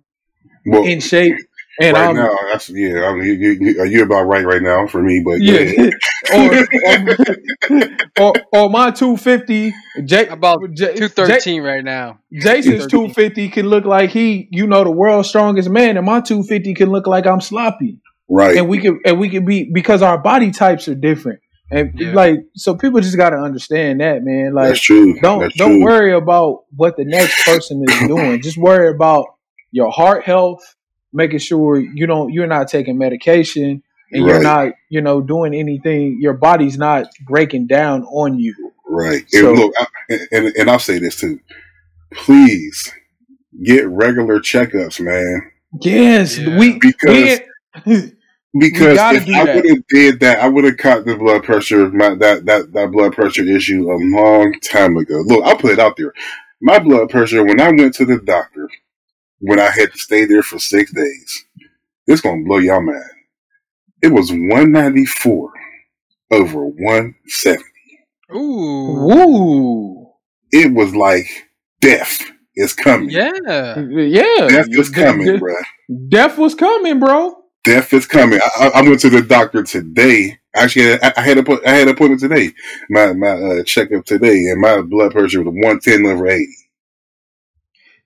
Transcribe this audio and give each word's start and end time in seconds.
Well, 0.67 0.85
in 0.85 1.01
shape 1.01 1.37
and 1.81 1.97
right 1.97 2.09
I'm 2.11 2.17
now, 2.17 2.29
that's 2.53 2.69
yeah. 2.69 3.07
I 3.07 3.15
mean, 3.15 3.25
you, 3.25 3.33
you, 3.33 3.51
you- 3.61 3.85
you're 3.87 4.05
about 4.05 4.25
right 4.25 4.45
right 4.45 4.61
now 4.61 4.87
for 4.87 5.03
me, 5.03 5.23
but 5.25 5.41
yeah. 5.41 5.89
or, 6.35 6.67
or, 6.85 7.89
or 8.21 8.35
or 8.53 8.71
my 8.71 8.91
250 8.91 9.73
J, 10.05 10.27
About 10.29 10.61
J- 10.77 10.95
Two 10.97 11.09
thirteen 11.09 11.63
right 11.63 11.83
now. 11.83 12.19
Jason's 12.33 12.87
250 12.87 13.49
can 13.49 13.67
look 13.67 13.87
like 13.87 14.11
he, 14.11 14.49
you 14.51 14.67
know, 14.67 14.85
the 14.85 14.91
world's 14.91 15.29
strongest 15.31 15.71
man, 15.71 15.97
and 15.97 16.05
my 16.05 16.21
250 16.21 16.75
can 16.75 16.91
look 16.91 17.07
like 17.07 17.27
I'm 17.27 17.41
sloppy. 17.41 17.99
Right. 18.31 18.57
And 18.57 18.69
we 18.69 18.79
can 18.79 19.01
and 19.05 19.19
we 19.21 19.29
can 19.29 19.45
be 19.45 19.71
because 19.73 20.01
our 20.03 20.17
body 20.19 20.51
types 20.53 20.89
are 20.89 20.95
different. 20.95 21.41
And 21.73 21.93
Yeah. 22.01 22.15
like 22.15 22.41
so 22.55 22.75
people 22.75 23.01
just 23.01 23.17
gotta 23.17 23.37
understand 23.37 24.01
that, 24.01 24.23
man. 24.25 24.55
Like 24.55 24.69
that's 24.69 24.81
true. 24.81 25.19
don't 25.21 25.41
That's 25.41 25.57
don't 25.57 25.77
true. 25.81 25.85
worry 25.85 26.13
about 26.15 26.65
what 26.75 26.97
the 26.97 27.05
next 27.05 27.45
person 27.45 27.85
is 27.89 27.99
doing. 28.09 28.41
Just 28.43 28.57
worry 28.57 28.89
about 28.89 29.27
your 29.71 29.91
heart 29.91 30.25
health, 30.25 30.75
making 31.13 31.39
sure 31.39 31.79
you 31.79 32.07
don't 32.07 32.33
you're 32.33 32.47
not 32.49 32.69
taking 32.69 32.97
medication 32.99 33.83
and 34.13 34.27
you're 34.27 34.43
not, 34.43 34.73
you 34.89 35.01
know, 35.01 35.21
doing 35.21 35.55
anything. 35.55 36.19
Your 36.21 36.35
body's 36.35 36.77
not 36.77 37.07
breaking 37.29 37.69
down 37.69 38.03
on 38.05 38.39
you. 38.41 38.55
Right. 38.89 39.23
So- 39.29 39.51
and 39.51 39.59
look, 39.59 39.73
I, 39.79 39.87
and 40.33 40.47
and 40.59 40.69
I'll 40.71 40.81
say 40.81 40.99
this 40.99 41.21
too. 41.21 41.39
Please 42.13 42.93
get 43.65 43.87
regular 43.89 44.41
checkups, 44.41 45.01
man. 45.01 45.53
Yes, 45.81 46.39
Yeah. 46.39 46.59
we 46.59 46.79
Because- 46.81 47.41
we 47.87 48.13
Because 48.59 48.99
if 48.99 49.29
I 49.29 49.55
would 49.55 49.69
have 49.69 49.87
did 49.89 50.21
that, 50.21 50.41
I 50.41 50.49
would 50.49 50.65
have 50.65 50.77
caught 50.77 51.05
the 51.05 51.17
blood 51.17 51.45
pressure, 51.45 51.89
my, 51.91 52.15
that 52.17 52.47
that 52.47 52.73
that 52.73 52.91
blood 52.91 53.13
pressure 53.13 53.45
issue 53.45 53.91
a 53.91 53.95
long 53.95 54.59
time 54.61 54.97
ago. 54.97 55.23
Look, 55.25 55.45
I'll 55.45 55.57
put 55.57 55.73
it 55.73 55.79
out 55.79 55.97
there. 55.97 56.13
My 56.61 56.81
blood 56.81 57.11
pressure 57.11 57.45
when 57.45 57.61
I 57.61 57.71
went 57.71 57.95
to 57.95 58.05
the 58.05 58.19
doctor, 58.19 58.69
when 59.39 59.61
I 59.61 59.71
had 59.71 59.93
to 59.93 59.99
stay 59.99 60.25
there 60.25 60.43
for 60.43 60.59
six 60.59 60.93
days, 60.93 61.45
it's 62.09 62.21
gonna 62.21 62.43
blow 62.45 62.59
y'all 62.59 62.83
mad. 62.83 63.03
It 64.03 64.09
was 64.09 64.33
one 64.33 64.73
ninety 64.73 65.07
four 65.07 65.53
over 66.33 66.65
one 66.65 67.15
seventy. 67.29 67.65
Ooh. 68.35 69.13
Ooh. 69.13 70.07
It 70.51 70.73
was 70.73 70.95
like 70.95 71.27
death 71.81 72.31
is 72.57 72.75
coming. 72.75 73.11
Yeah. 73.11 73.31
Yeah. 73.47 74.49
Death 74.49 74.67
was 74.77 74.91
coming, 74.91 75.27
de- 75.27 75.39
bruh. 75.39 75.63
Death 76.09 76.37
was 76.37 76.57
coming, 76.57 76.99
bro. 76.99 77.40
Death 77.65 77.93
is 77.93 78.07
coming. 78.07 78.41
I, 78.41 78.67
I- 78.67 78.79
I 78.81 78.83
went 78.83 79.01
to 79.01 79.11
the 79.11 79.23
doctor 79.23 79.63
today. 79.63 80.39
Actually, 80.55 80.95
I, 81.03 81.13
I 81.17 81.21
had 81.23 81.39
a 81.39 81.69
I 81.69 81.71
had 81.71 81.89
an 81.89 81.95
appointment 81.95 82.21
today. 82.21 82.53
My 82.89 83.13
my 83.13 83.29
uh, 83.29 83.63
checkup 83.65 84.05
today, 84.05 84.47
and 84.51 84.61
my 84.61 84.81
blood 84.83 85.13
pressure 85.13 85.43
was 85.43 85.55
one 85.57 85.79
ten 85.81 86.05
over 86.07 86.27
eighty. 86.27 86.57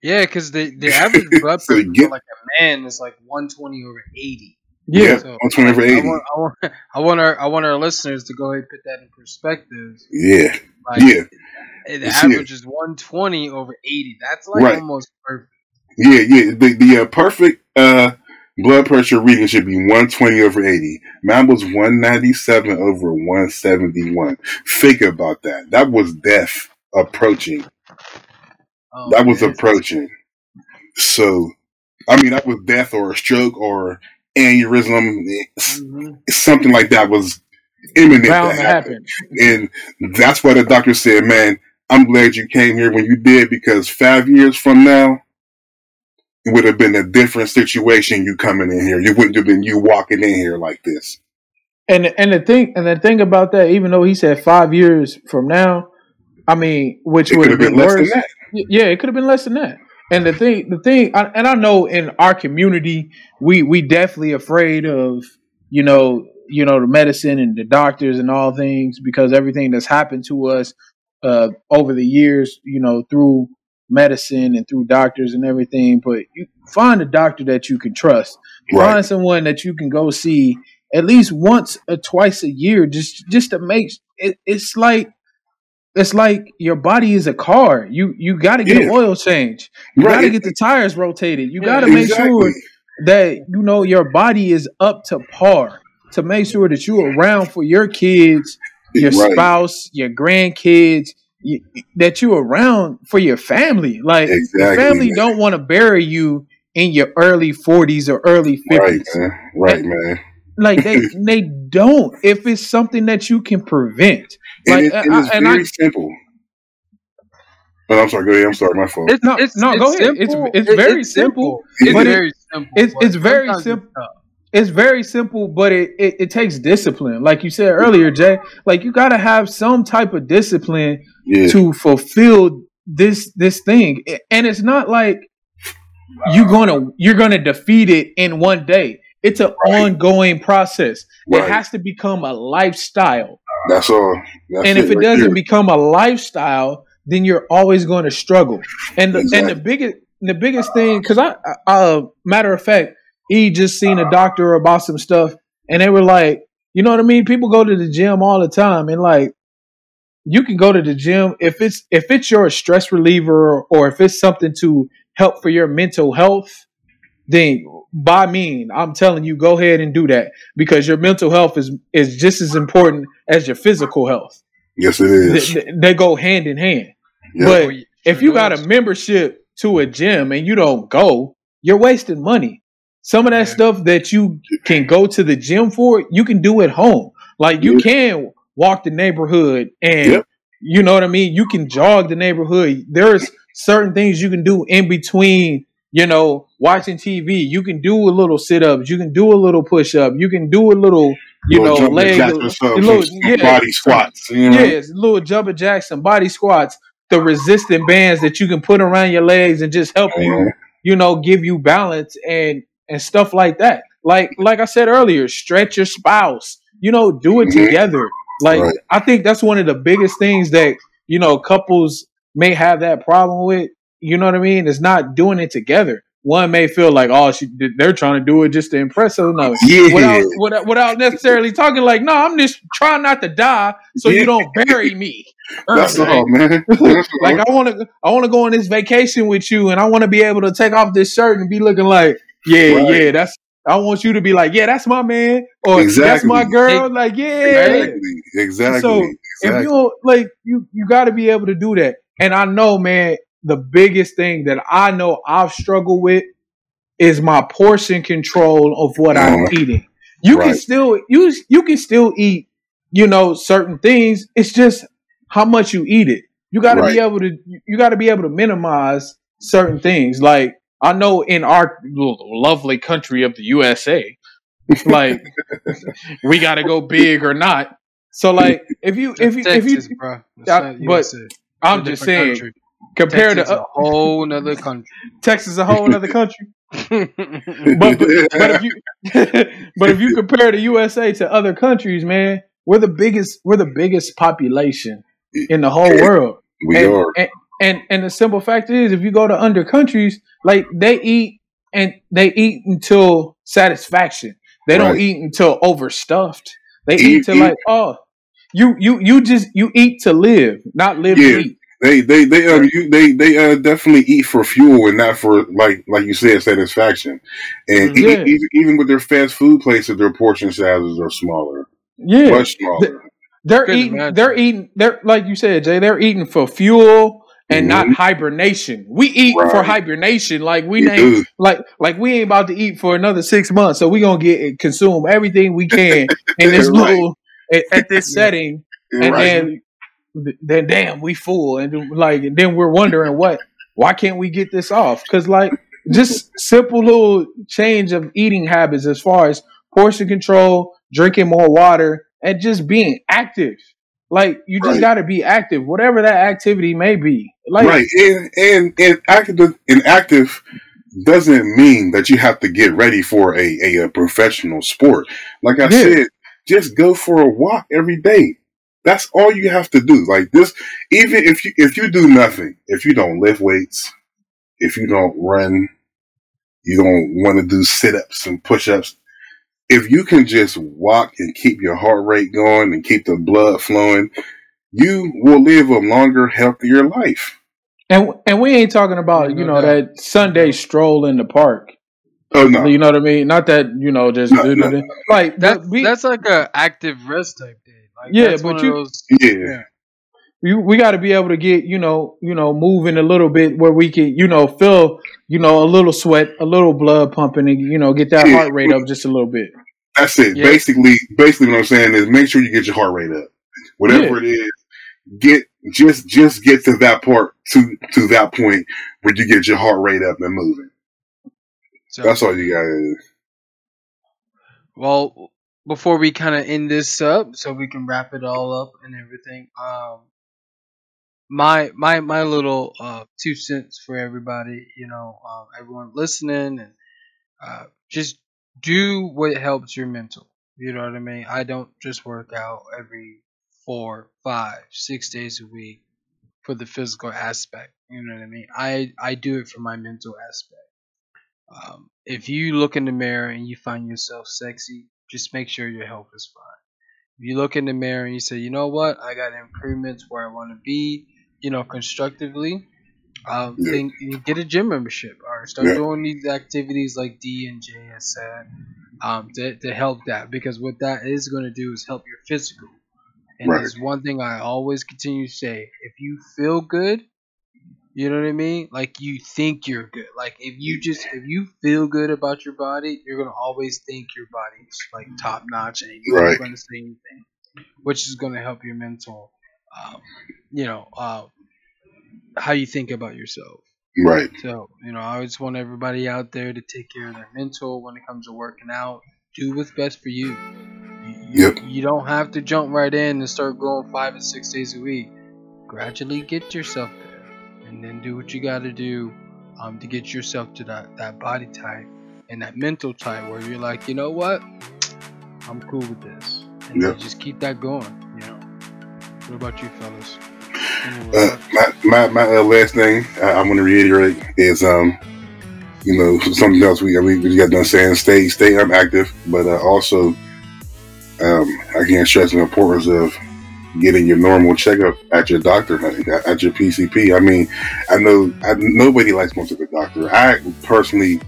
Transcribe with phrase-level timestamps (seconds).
[0.03, 3.17] Yeah, because the, the average blood So pressure get- for like a man is like
[3.27, 4.59] 120 over 80.
[4.87, 5.17] Yeah.
[5.19, 6.07] So, one twenty over I eighty.
[6.07, 6.55] want, I, want,
[6.95, 9.97] I want our I want our listeners to go ahead and put that in perspective.
[10.13, 11.23] Yeah, Like, yeah,
[11.87, 12.33] The It's here.
[12.33, 14.19] average is 120 over 80.
[14.21, 14.79] That's like Right.
[14.79, 15.51] almost perfect.
[15.97, 16.51] yeah, yeah.
[16.51, 18.11] The the uh, perfect uh,
[18.59, 21.01] blood pressure reading should be one twenty over eighty.
[21.23, 24.39] Mine was one ninety seven over one seventy one.
[24.81, 25.71] Think about that.
[25.71, 27.65] That was death approaching.
[28.93, 30.09] Um, that was approaching.
[30.97, 31.51] So,
[32.09, 34.01] I mean, that was death or a stroke or
[34.37, 35.25] aneurysm.
[35.59, 36.19] Mhm.
[36.31, 37.41] Something like that was
[37.97, 38.61] imminent to happen.
[38.61, 39.07] happen.
[39.41, 41.59] And that's why the doctor said, man,
[41.91, 45.21] I'm glad you came here when you did because five years from now,
[46.53, 49.01] would have been a different situation you coming in here.
[49.01, 51.19] You wouldn't have been you walking in here like this.
[51.89, 55.19] And and the thing and the thing about that, even though he said five years
[55.29, 55.89] from now,
[56.47, 58.11] I mean, which would have been, been less worse.
[58.11, 58.67] than that.
[58.69, 59.79] Yeah, it could have been less than that.
[60.13, 64.85] And the thing, the thing, and I know in our community, we we definitely afraid
[64.85, 65.25] of
[65.71, 69.87] you know you know the medicine and the doctors and all things because everything that's
[69.87, 70.75] happened to us
[71.23, 73.49] uh, over the years, you know, through
[73.91, 76.01] medicine and through doctors and everything.
[76.05, 78.39] But you find a doctor that you can trust.
[78.73, 78.93] Right.
[78.95, 80.57] Find someone that you can go see
[80.95, 84.39] at least once or twice a year, just just to make it.
[84.47, 85.11] It's like
[85.95, 87.87] it's like your body is a car.
[87.91, 88.85] You you got to get Yeah.
[88.85, 89.71] an oil change.
[89.97, 90.15] You Right.
[90.17, 91.51] got to get the tires rotated.
[91.53, 92.27] You got to make Exactly.
[92.29, 92.53] sure
[93.07, 95.81] that you know your body is up to par
[96.13, 98.57] to make sure that you're around for your kids,
[98.95, 99.33] your Right.
[99.33, 101.11] spouse, your grandkids,
[101.45, 101.61] you,
[101.97, 104.01] that you're around for your family.
[104.03, 105.17] Like your Exactly, family man.
[105.17, 108.81] don't want to bury you in your early 40s or early 50s.
[108.81, 109.31] Right, man.
[109.55, 110.21] Right, man.
[110.59, 114.37] Like they they don't if it's something that you can prevent.
[114.67, 116.09] And, Like it, uh, and I- it's and very I- simple.
[117.91, 118.25] Oh, I'm sorry.
[118.25, 118.47] Go ahead.
[118.47, 118.81] I'm sorry.
[118.81, 119.11] My fault.
[119.11, 120.17] It's, No, it's, no, it's go ahead.
[120.17, 122.73] It's- it's It- very simple, It's but it- very simple.
[122.79, 123.91] it's- it's very simple.
[124.55, 127.25] It's very simple, but it, it, it takes discipline.
[127.25, 131.49] Like you said earlier, Jay, like you got to have some type of discipline yeah.
[131.49, 134.05] to fulfill this this thing.
[134.31, 135.19] And it's not like
[136.33, 139.01] you're gonna you're gonna defeat it in one day.
[139.25, 139.83] It's an Right.
[139.83, 141.05] ongoing process.
[141.27, 143.41] It has to become a lifestyle.
[143.69, 144.23] That's all.
[144.51, 145.35] That's and if it right doesn't there.
[145.35, 148.61] become a lifestyle, then you're always going to struggle.
[148.97, 151.37] And the, and the biggest the biggest thing, because I,
[151.67, 152.95] I uh, matter of fact,
[153.29, 155.35] he just seen a doctor about some stuff,
[155.69, 157.25] and they were like, you know what I mean?
[157.25, 159.33] People go to the gym all the time, and like,
[160.25, 164.01] you can go to the gym if it's if it's your stress reliever or if
[164.01, 166.67] it's something to help for your mental health.
[167.27, 171.57] Then, by mean, I'm telling you, go ahead and do that because your mental health
[171.57, 174.43] is is just as important as your physical health
[174.77, 175.55] yes, it is.
[175.55, 176.93] they, they go hand in hand.
[177.35, 177.47] Yeah.
[177.47, 182.23] But if you got a membership to a gym and you don't go, you're wasting
[182.23, 182.63] money.
[183.07, 186.63] Some of that stuff that you can go to the gym for, you can do
[186.63, 187.11] at home.
[187.39, 190.27] Like you can walk the neighborhood and Yep.
[190.63, 191.35] you know what I mean?
[191.35, 192.87] You can jog the neighborhood.
[192.91, 197.47] There's certain things you can do in between, you know, watching TV.
[197.47, 198.89] You can do a little sit ups.
[198.89, 200.15] You can do a little push up.
[200.17, 201.15] You can do a little,
[201.51, 204.31] you Little know, leg, a little, yeah, body squats.
[204.31, 204.59] You know?
[204.63, 206.79] it's little jumping jacks, some body squats,
[207.11, 210.53] the resistant bands that you can put around your legs and just help you,
[210.83, 213.83] you know, give you balance and and stuff like that.
[214.05, 216.59] Like like I said earlier, stretch your spouse.
[216.81, 217.67] You know, do it Mhm.
[217.67, 218.09] together.
[218.43, 218.75] Like Right.
[218.91, 220.77] I think that's one of the biggest things that
[221.07, 223.71] you know couples may have that problem with.
[224.01, 224.67] You know what I mean?
[224.67, 226.03] Is not doing it together.
[226.23, 229.57] One may feel like, oh, she, they're trying to do it just to impress another
[229.67, 229.93] Yeah.
[229.95, 234.21] without, without without necessarily talking like, no, I'm just trying not to die so Yeah.
[234.21, 235.25] you don't bury me.
[235.69, 236.65] That's early." all, man.
[236.67, 236.81] That's
[237.21, 237.45] like all.
[237.51, 240.01] I want to, I want to go on this vacation with you, and I want
[240.03, 242.17] to be able to take off this shirt and be looking like,
[242.47, 243.03] yeah, Right.
[243.05, 243.37] yeah, that's.
[243.67, 246.93] I want you to be like, yeah, that's my man, or that's my girl.
[246.93, 247.65] Like, yeah.
[247.65, 248.23] Exactly.
[248.35, 248.81] Exactly.
[248.81, 249.03] So,
[249.41, 251.97] If you don't like, you you got to be able to do that.
[252.21, 256.25] And I know, man, the biggest thing that I know I've struggled with
[256.99, 259.49] is my portion control of what I'm Uh-huh.
[259.53, 259.87] eating.
[260.23, 262.49] You can still you you can still eat,
[262.93, 264.27] you know, certain things.
[264.35, 264.85] It's just
[265.29, 266.25] how much you eat it.
[266.51, 267.37] You got to be able to
[267.67, 270.21] you got to be able to minimize certain things.
[270.23, 274.19] Like I know in our lovely country of the USA,
[274.85, 275.25] like
[276.25, 277.79] we got to go big or not.
[278.11, 280.21] So like if you if you if you bro.
[280.37, 281.27] It's Yeah, not but USA.
[281.63, 282.53] I'm just saying country.
[282.97, 284.87] compared Texas to a whole nother country.
[285.23, 286.49] Texas is a whole other country.
[286.91, 288.73] But but, but if you
[289.79, 293.73] but if you compare the USA to other countries, man, we're the biggest we're the
[293.75, 296.39] biggest population in the whole world.
[296.67, 297.13] we and, are.
[297.17, 297.29] And,
[297.65, 301.41] and and the simple fact is, if you go to under countries, like they eat
[301.73, 304.37] and they eat until satisfaction.
[304.69, 305.01] They don't Right.
[305.01, 306.49] eat until overstuffed.
[306.87, 307.97] They Eat- eat to eat- like oh,
[308.53, 311.37] you you you just you eat to live, not live Yeah.
[311.37, 311.59] to eat.
[311.83, 315.45] They they they um you, they they uh definitely eat for fuel and not for
[315.63, 317.21] like like you said satisfaction.
[317.69, 318.25] And e- Yeah.
[318.33, 321.67] even even with their fast food places, their portion sizes are smaller,
[321.99, 323.03] Yeah, much smaller.
[323.45, 323.95] they're Couldn't eating.
[323.95, 324.15] imagine.
[324.15, 324.69] They're eating.
[324.77, 325.79] They're like you said, Jay.
[325.79, 327.95] They're eating for fuel and not Mhm.
[327.95, 328.87] hibernation.
[328.89, 330.43] We eat for hibernation.
[330.43, 333.89] Like we name like like we ain't about to eat for another six months, so
[333.89, 336.07] we gonna get consume everything we can
[336.39, 336.89] in this Right.
[336.91, 337.19] little
[337.53, 339.25] at, at this setting, and right.
[339.25, 339.63] then
[340.43, 343.41] then damn we full, and like and then we're wondering what
[343.75, 345.03] why can't we get this off?
[345.03, 345.53] Because like
[345.93, 349.43] just simple little change of eating habits as far as
[349.77, 353.57] portion control, drinking more water, and just being active.
[354.15, 354.81] Like you just Right.
[354.81, 357.35] got to be active, whatever that activity may be.
[357.49, 357.87] Like right.
[357.99, 360.43] And and and active and active
[361.05, 365.07] doesn't mean that you have to get ready for a, a, a professional sport.
[365.43, 365.71] Like I Yeah.
[365.71, 366.07] said,
[366.47, 368.37] just go for a walk every day.
[368.85, 370.07] That's all you have to do.
[370.09, 370.55] Like this,
[370.93, 373.93] even if you if you do nothing, if you don't lift weights,
[374.59, 375.69] if you don't run,
[376.65, 378.97] you don't want to do sit ups and push ups.
[379.69, 383.61] If you can just walk and keep your heart rate going and keep the blood
[383.61, 384.11] flowing,
[384.73, 387.39] you will live a longer, healthier life.
[387.91, 389.89] And and we ain't talking about Yeah, you no know doubt.
[389.89, 391.73] that Sunday stroll in the park.
[392.35, 393.27] Oh no, You know what I mean?
[393.27, 394.83] Not that you know just No, no.
[395.09, 397.73] like That's but we, that's like a active rest type day.
[397.97, 399.63] Like Yeah, that's but one you- of those, yeah,
[400.45, 403.29] you, we got to be able to get you know you know moving a little
[403.31, 407.13] bit where we can you know feel you know a little sweat, a little blood
[407.13, 408.35] pumping, and you know get that Yeah.
[408.37, 409.51] heart rate up just a little bit.
[409.97, 410.37] that's it.
[410.37, 410.45] Yeah.
[410.45, 413.29] Basically, basically, what I'm saying is make sure you get your heart rate up.
[413.79, 414.53] Whatever it is,
[415.19, 418.67] get just just get to that part to to that point
[419.03, 420.71] where you get your heart rate up and moving.
[421.89, 422.97] so- That's all you gotta do.
[424.77, 425.31] Well,
[425.67, 428.95] before we kind of end this up, so we can wrap it all up and
[428.95, 429.49] everything.
[429.61, 430.01] Um,
[431.35, 434.69] my my my little uh two cents for everybody.
[434.77, 436.73] You know, um, everyone listening, and
[437.45, 438.19] uh, just
[438.61, 440.29] do what helps your mental.
[440.57, 441.27] You know what I mean?
[441.29, 443.19] I don't just work out every
[443.67, 445.83] four, five, six days a week
[446.43, 447.73] for the physical aspect.
[447.91, 448.47] You know what I mean?
[448.57, 450.61] I I do it for my mental aspect.
[451.51, 455.69] Um, if you look in the mirror and you find yourself sexy, just make sure
[455.69, 456.45] your health is fine.
[457.19, 460.07] If you look in the mirror and you say, you know what, I got improvements
[460.09, 461.07] where I want to be,
[461.45, 462.69] you know, constructively,
[463.31, 463.81] um, Yeah.
[464.01, 465.75] you get a gym membership or start Yeah.
[465.75, 468.47] doing these activities like D and J has said
[469.03, 472.19] um, to, to help that because what that is going to do is help your
[472.29, 472.69] physical.
[473.41, 473.59] And Right.
[473.59, 477.03] there's one thing I always continue to say: if you feel good,
[477.95, 478.69] you know what I mean?
[478.73, 480.07] Like you think you're good.
[480.17, 484.09] Like if you just if you feel good about your body, you're gonna always think
[484.17, 486.39] your body's like top notch, and you're Right.
[486.39, 487.25] gonna say anything,
[487.85, 489.33] which is gonna help your mental,
[489.77, 490.03] um,
[490.51, 491.27] you know, uh,
[492.37, 493.61] how you think about yourself.
[493.97, 494.29] Right.
[494.43, 497.81] So, you know, I just want everybody out there to take care of their mental
[497.83, 499.03] when it comes to working out.
[499.37, 500.37] Do what's best for you.
[501.05, 501.59] You, Yep.
[501.69, 504.81] you don't have to jump right in and start going five and six days a
[504.81, 505.09] week.
[505.69, 509.13] Gradually get yourself there, and then do what you got to do
[509.61, 511.87] um, to get yourself to that, that body type
[512.31, 514.41] and that mental type where you're like, you know what,
[515.49, 516.99] I'm cool with this, and Yep.
[516.99, 517.93] just keep that going.
[518.19, 518.41] You know.
[519.27, 520.19] What about you, fellas?
[521.53, 524.99] My my, my uh, last thing I, I want to reiterate is um,
[525.85, 530.09] you know, something else we we, got done saying stay stay active, but uh, also
[531.23, 533.15] um, I can't stress the importance of
[533.81, 537.15] getting your normal checkup at your doctor at at your PCP.
[537.15, 537.49] I mean,
[537.91, 540.13] I know I, nobody likes going to the doctor.
[540.13, 541.21] I personally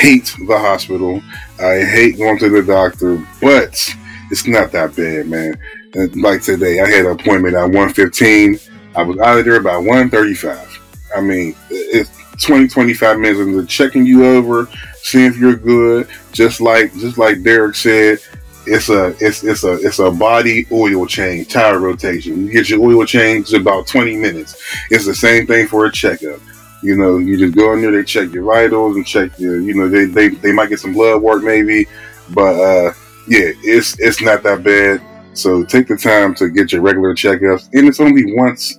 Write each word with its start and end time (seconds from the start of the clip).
hate 0.00 0.34
the 0.46 0.58
hospital. 0.58 1.20
I 1.60 1.80
hate 1.80 2.16
going 2.16 2.38
to 2.38 2.48
the 2.48 2.62
doctor, 2.62 3.24
but 3.42 3.94
it's 4.30 4.46
not 4.46 4.72
that 4.72 4.96
bad, 4.96 5.28
man. 5.28 5.58
Like 5.96 6.42
today, 6.42 6.80
I 6.80 6.88
had 6.88 7.06
an 7.06 7.12
appointment 7.12 7.54
at 7.54 7.70
1:15. 7.70 8.60
I 8.94 9.02
was 9.02 9.18
out 9.18 9.38
of 9.38 9.44
there 9.44 9.60
by 9.60 9.76
1:35. 9.76 10.78
I 11.16 11.20
mean, 11.20 11.54
it's 11.70 12.10
20, 12.42 12.68
25 12.68 13.18
minutes 13.18 13.40
into 13.40 13.64
checking 13.64 14.04
you 14.04 14.26
over, 14.26 14.68
seeing 15.02 15.26
if 15.26 15.38
you're 15.38 15.56
good. 15.56 16.08
Just 16.32 16.60
like 16.60 16.92
just 16.94 17.16
like 17.16 17.42
Derek 17.42 17.76
said, 17.76 18.18
it's 18.66 18.88
a 18.90 19.14
it's 19.20 19.42
it's 19.42 19.64
a 19.64 19.74
it's 19.74 19.98
a 19.98 20.10
body 20.10 20.66
oil 20.70 21.06
change, 21.06 21.48
tire 21.48 21.78
rotation. 21.78 22.46
You 22.46 22.52
get 22.52 22.68
your 22.68 22.82
oil 22.82 23.06
change 23.06 23.52
about 23.54 23.86
20 23.86 24.16
minutes. 24.16 24.62
It's 24.90 25.06
the 25.06 25.14
same 25.14 25.46
thing 25.46 25.66
for 25.66 25.86
a 25.86 25.92
checkup. 25.92 26.40
You 26.82 26.96
know, 26.96 27.18
you 27.18 27.38
just 27.38 27.56
go 27.56 27.72
in 27.72 27.80
there, 27.80 27.90
they 27.90 28.04
check 28.04 28.32
your 28.32 28.44
vitals 28.44 28.96
and 28.96 29.06
check 29.06 29.38
your, 29.38 29.60
you 29.60 29.74
know, 29.74 29.88
they, 29.88 30.04
they, 30.04 30.28
they 30.28 30.52
might 30.52 30.68
get 30.68 30.78
some 30.78 30.92
blood 30.92 31.22
work 31.22 31.42
maybe, 31.42 31.86
but 32.34 32.54
uh, 32.54 32.92
yeah, 33.26 33.50
it's 33.62 33.98
it's 33.98 34.20
not 34.20 34.42
that 34.42 34.62
bad. 34.62 35.00
So 35.36 35.62
take 35.64 35.86
the 35.86 35.96
time 35.96 36.34
to 36.36 36.48
get 36.48 36.72
your 36.72 36.82
regular 36.82 37.14
checkups, 37.14 37.68
and 37.74 37.86
it's 37.86 38.00
only 38.00 38.34
once. 38.34 38.78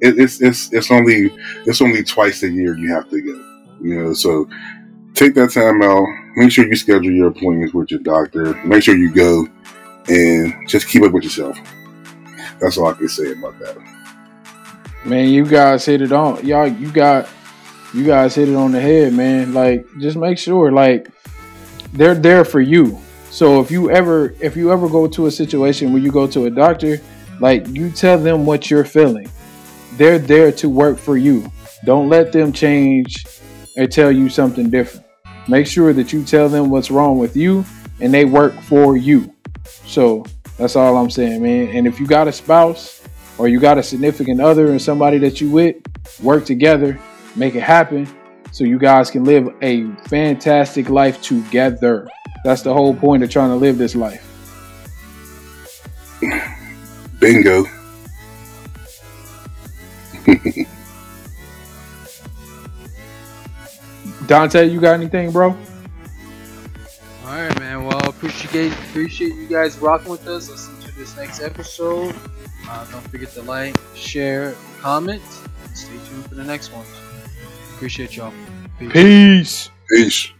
It, 0.00 0.18
it's 0.18 0.40
it's 0.40 0.72
it's 0.72 0.90
only 0.90 1.30
it's 1.66 1.82
only 1.82 2.02
twice 2.02 2.42
a 2.42 2.50
year 2.50 2.76
you 2.76 2.92
have 2.94 3.10
to 3.10 3.20
go. 3.20 3.44
You 3.80 4.02
know, 4.02 4.14
so 4.14 4.48
take 5.14 5.34
that 5.34 5.52
time 5.52 5.82
out. 5.82 6.06
Make 6.36 6.50
sure 6.50 6.66
you 6.66 6.76
schedule 6.76 7.12
your 7.12 7.28
appointments 7.28 7.74
with 7.74 7.90
your 7.90 8.00
doctor. 8.00 8.54
Make 8.64 8.82
sure 8.84 8.96
you 8.96 9.12
go, 9.12 9.46
and 10.08 10.68
just 10.68 10.88
keep 10.88 11.02
up 11.02 11.12
with 11.12 11.24
yourself. 11.24 11.58
That's 12.60 12.78
all 12.78 12.88
I 12.88 12.94
can 12.94 13.08
say 13.08 13.32
about 13.32 13.58
that. 13.58 13.76
Man, 15.04 15.28
you 15.28 15.44
guys 15.44 15.84
hit 15.84 16.02
it 16.02 16.12
on. 16.12 16.44
Y'all, 16.44 16.66
you 16.66 16.90
got, 16.90 17.28
you 17.94 18.04
guys 18.04 18.34
hit 18.34 18.48
it 18.48 18.56
on 18.56 18.72
the 18.72 18.80
head, 18.80 19.12
man. 19.12 19.54
Like, 19.54 19.86
just 20.00 20.16
make 20.16 20.38
sure, 20.38 20.72
like, 20.72 21.08
they're 21.92 22.14
there 22.14 22.44
for 22.44 22.60
you. 22.60 22.98
So 23.38 23.60
if 23.60 23.70
you 23.70 23.88
ever, 23.92 24.34
if 24.40 24.56
you 24.56 24.72
ever 24.72 24.88
go 24.88 25.06
to 25.06 25.26
a 25.26 25.30
situation 25.30 25.92
where 25.92 26.02
you 26.02 26.10
go 26.10 26.26
to 26.26 26.46
a 26.46 26.50
doctor, 26.50 27.00
like, 27.38 27.68
you 27.68 27.88
tell 27.88 28.18
them 28.18 28.44
what 28.44 28.68
you're 28.68 28.84
feeling. 28.84 29.30
They're 29.92 30.18
there 30.18 30.50
to 30.50 30.68
work 30.68 30.98
for 30.98 31.16
you. 31.16 31.48
Don't 31.84 32.08
let 32.08 32.32
them 32.32 32.52
change 32.52 33.28
and 33.76 33.92
tell 33.92 34.10
you 34.10 34.28
something 34.28 34.70
different. 34.70 35.06
Make 35.46 35.68
sure 35.68 35.92
that 35.92 36.12
you 36.12 36.24
tell 36.24 36.48
them 36.48 36.68
what's 36.68 36.90
wrong 36.90 37.16
with 37.16 37.36
you, 37.36 37.64
and 38.00 38.12
they 38.12 38.24
work 38.24 38.54
for 38.62 38.96
you. 38.96 39.32
So 39.86 40.24
that's 40.56 40.74
all 40.74 40.96
I'm 40.96 41.08
saying, 41.08 41.40
man. 41.40 41.68
And 41.76 41.86
if 41.86 42.00
you 42.00 42.08
got 42.08 42.26
a 42.26 42.32
spouse 42.32 43.06
or 43.38 43.46
you 43.46 43.60
got 43.60 43.78
a 43.78 43.84
significant 43.84 44.40
other 44.40 44.72
and 44.72 44.82
somebody 44.82 45.18
that 45.18 45.40
you 45.40 45.48
with, 45.48 45.76
work 46.20 46.44
together, 46.44 46.98
make 47.36 47.54
it 47.54 47.62
happen 47.62 48.08
so 48.50 48.64
you 48.64 48.80
guys 48.80 49.12
can 49.12 49.22
live 49.22 49.48
a 49.62 49.86
fantastic 50.08 50.88
life 50.88 51.22
together. 51.22 52.08
That's 52.44 52.62
the 52.62 52.72
whole 52.72 52.94
point 52.94 53.22
of 53.22 53.30
trying 53.30 53.50
to 53.50 53.56
live 53.56 53.78
this 53.78 53.94
life. 53.94 54.24
Bingo. 57.20 57.64
Dante, 64.26 64.68
you 64.68 64.80
got 64.80 64.94
anything, 64.94 65.30
bro? 65.32 65.50
All 65.50 65.56
right, 67.24 67.58
man. 67.58 67.84
Well, 67.84 68.08
appreciate 68.08 68.72
appreciate 68.72 69.34
you 69.34 69.48
guys 69.48 69.78
rocking 69.78 70.10
with 70.10 70.26
us. 70.26 70.50
Listen 70.50 70.78
to 70.80 70.92
this 70.96 71.16
next 71.16 71.40
episode. 71.40 72.14
Uh, 72.68 72.84
don't 72.90 73.08
forget 73.08 73.30
to 73.30 73.42
like, 73.42 73.76
share, 73.94 74.54
comment. 74.80 75.22
and 75.64 75.76
Stay 75.76 75.96
tuned 76.08 76.26
for 76.26 76.34
the 76.34 76.44
next 76.44 76.72
one. 76.72 76.84
Appreciate 77.74 78.16
y'all. 78.16 78.32
Peace. 78.78 78.92
Peace. 78.92 79.70
Peace. 79.88 80.32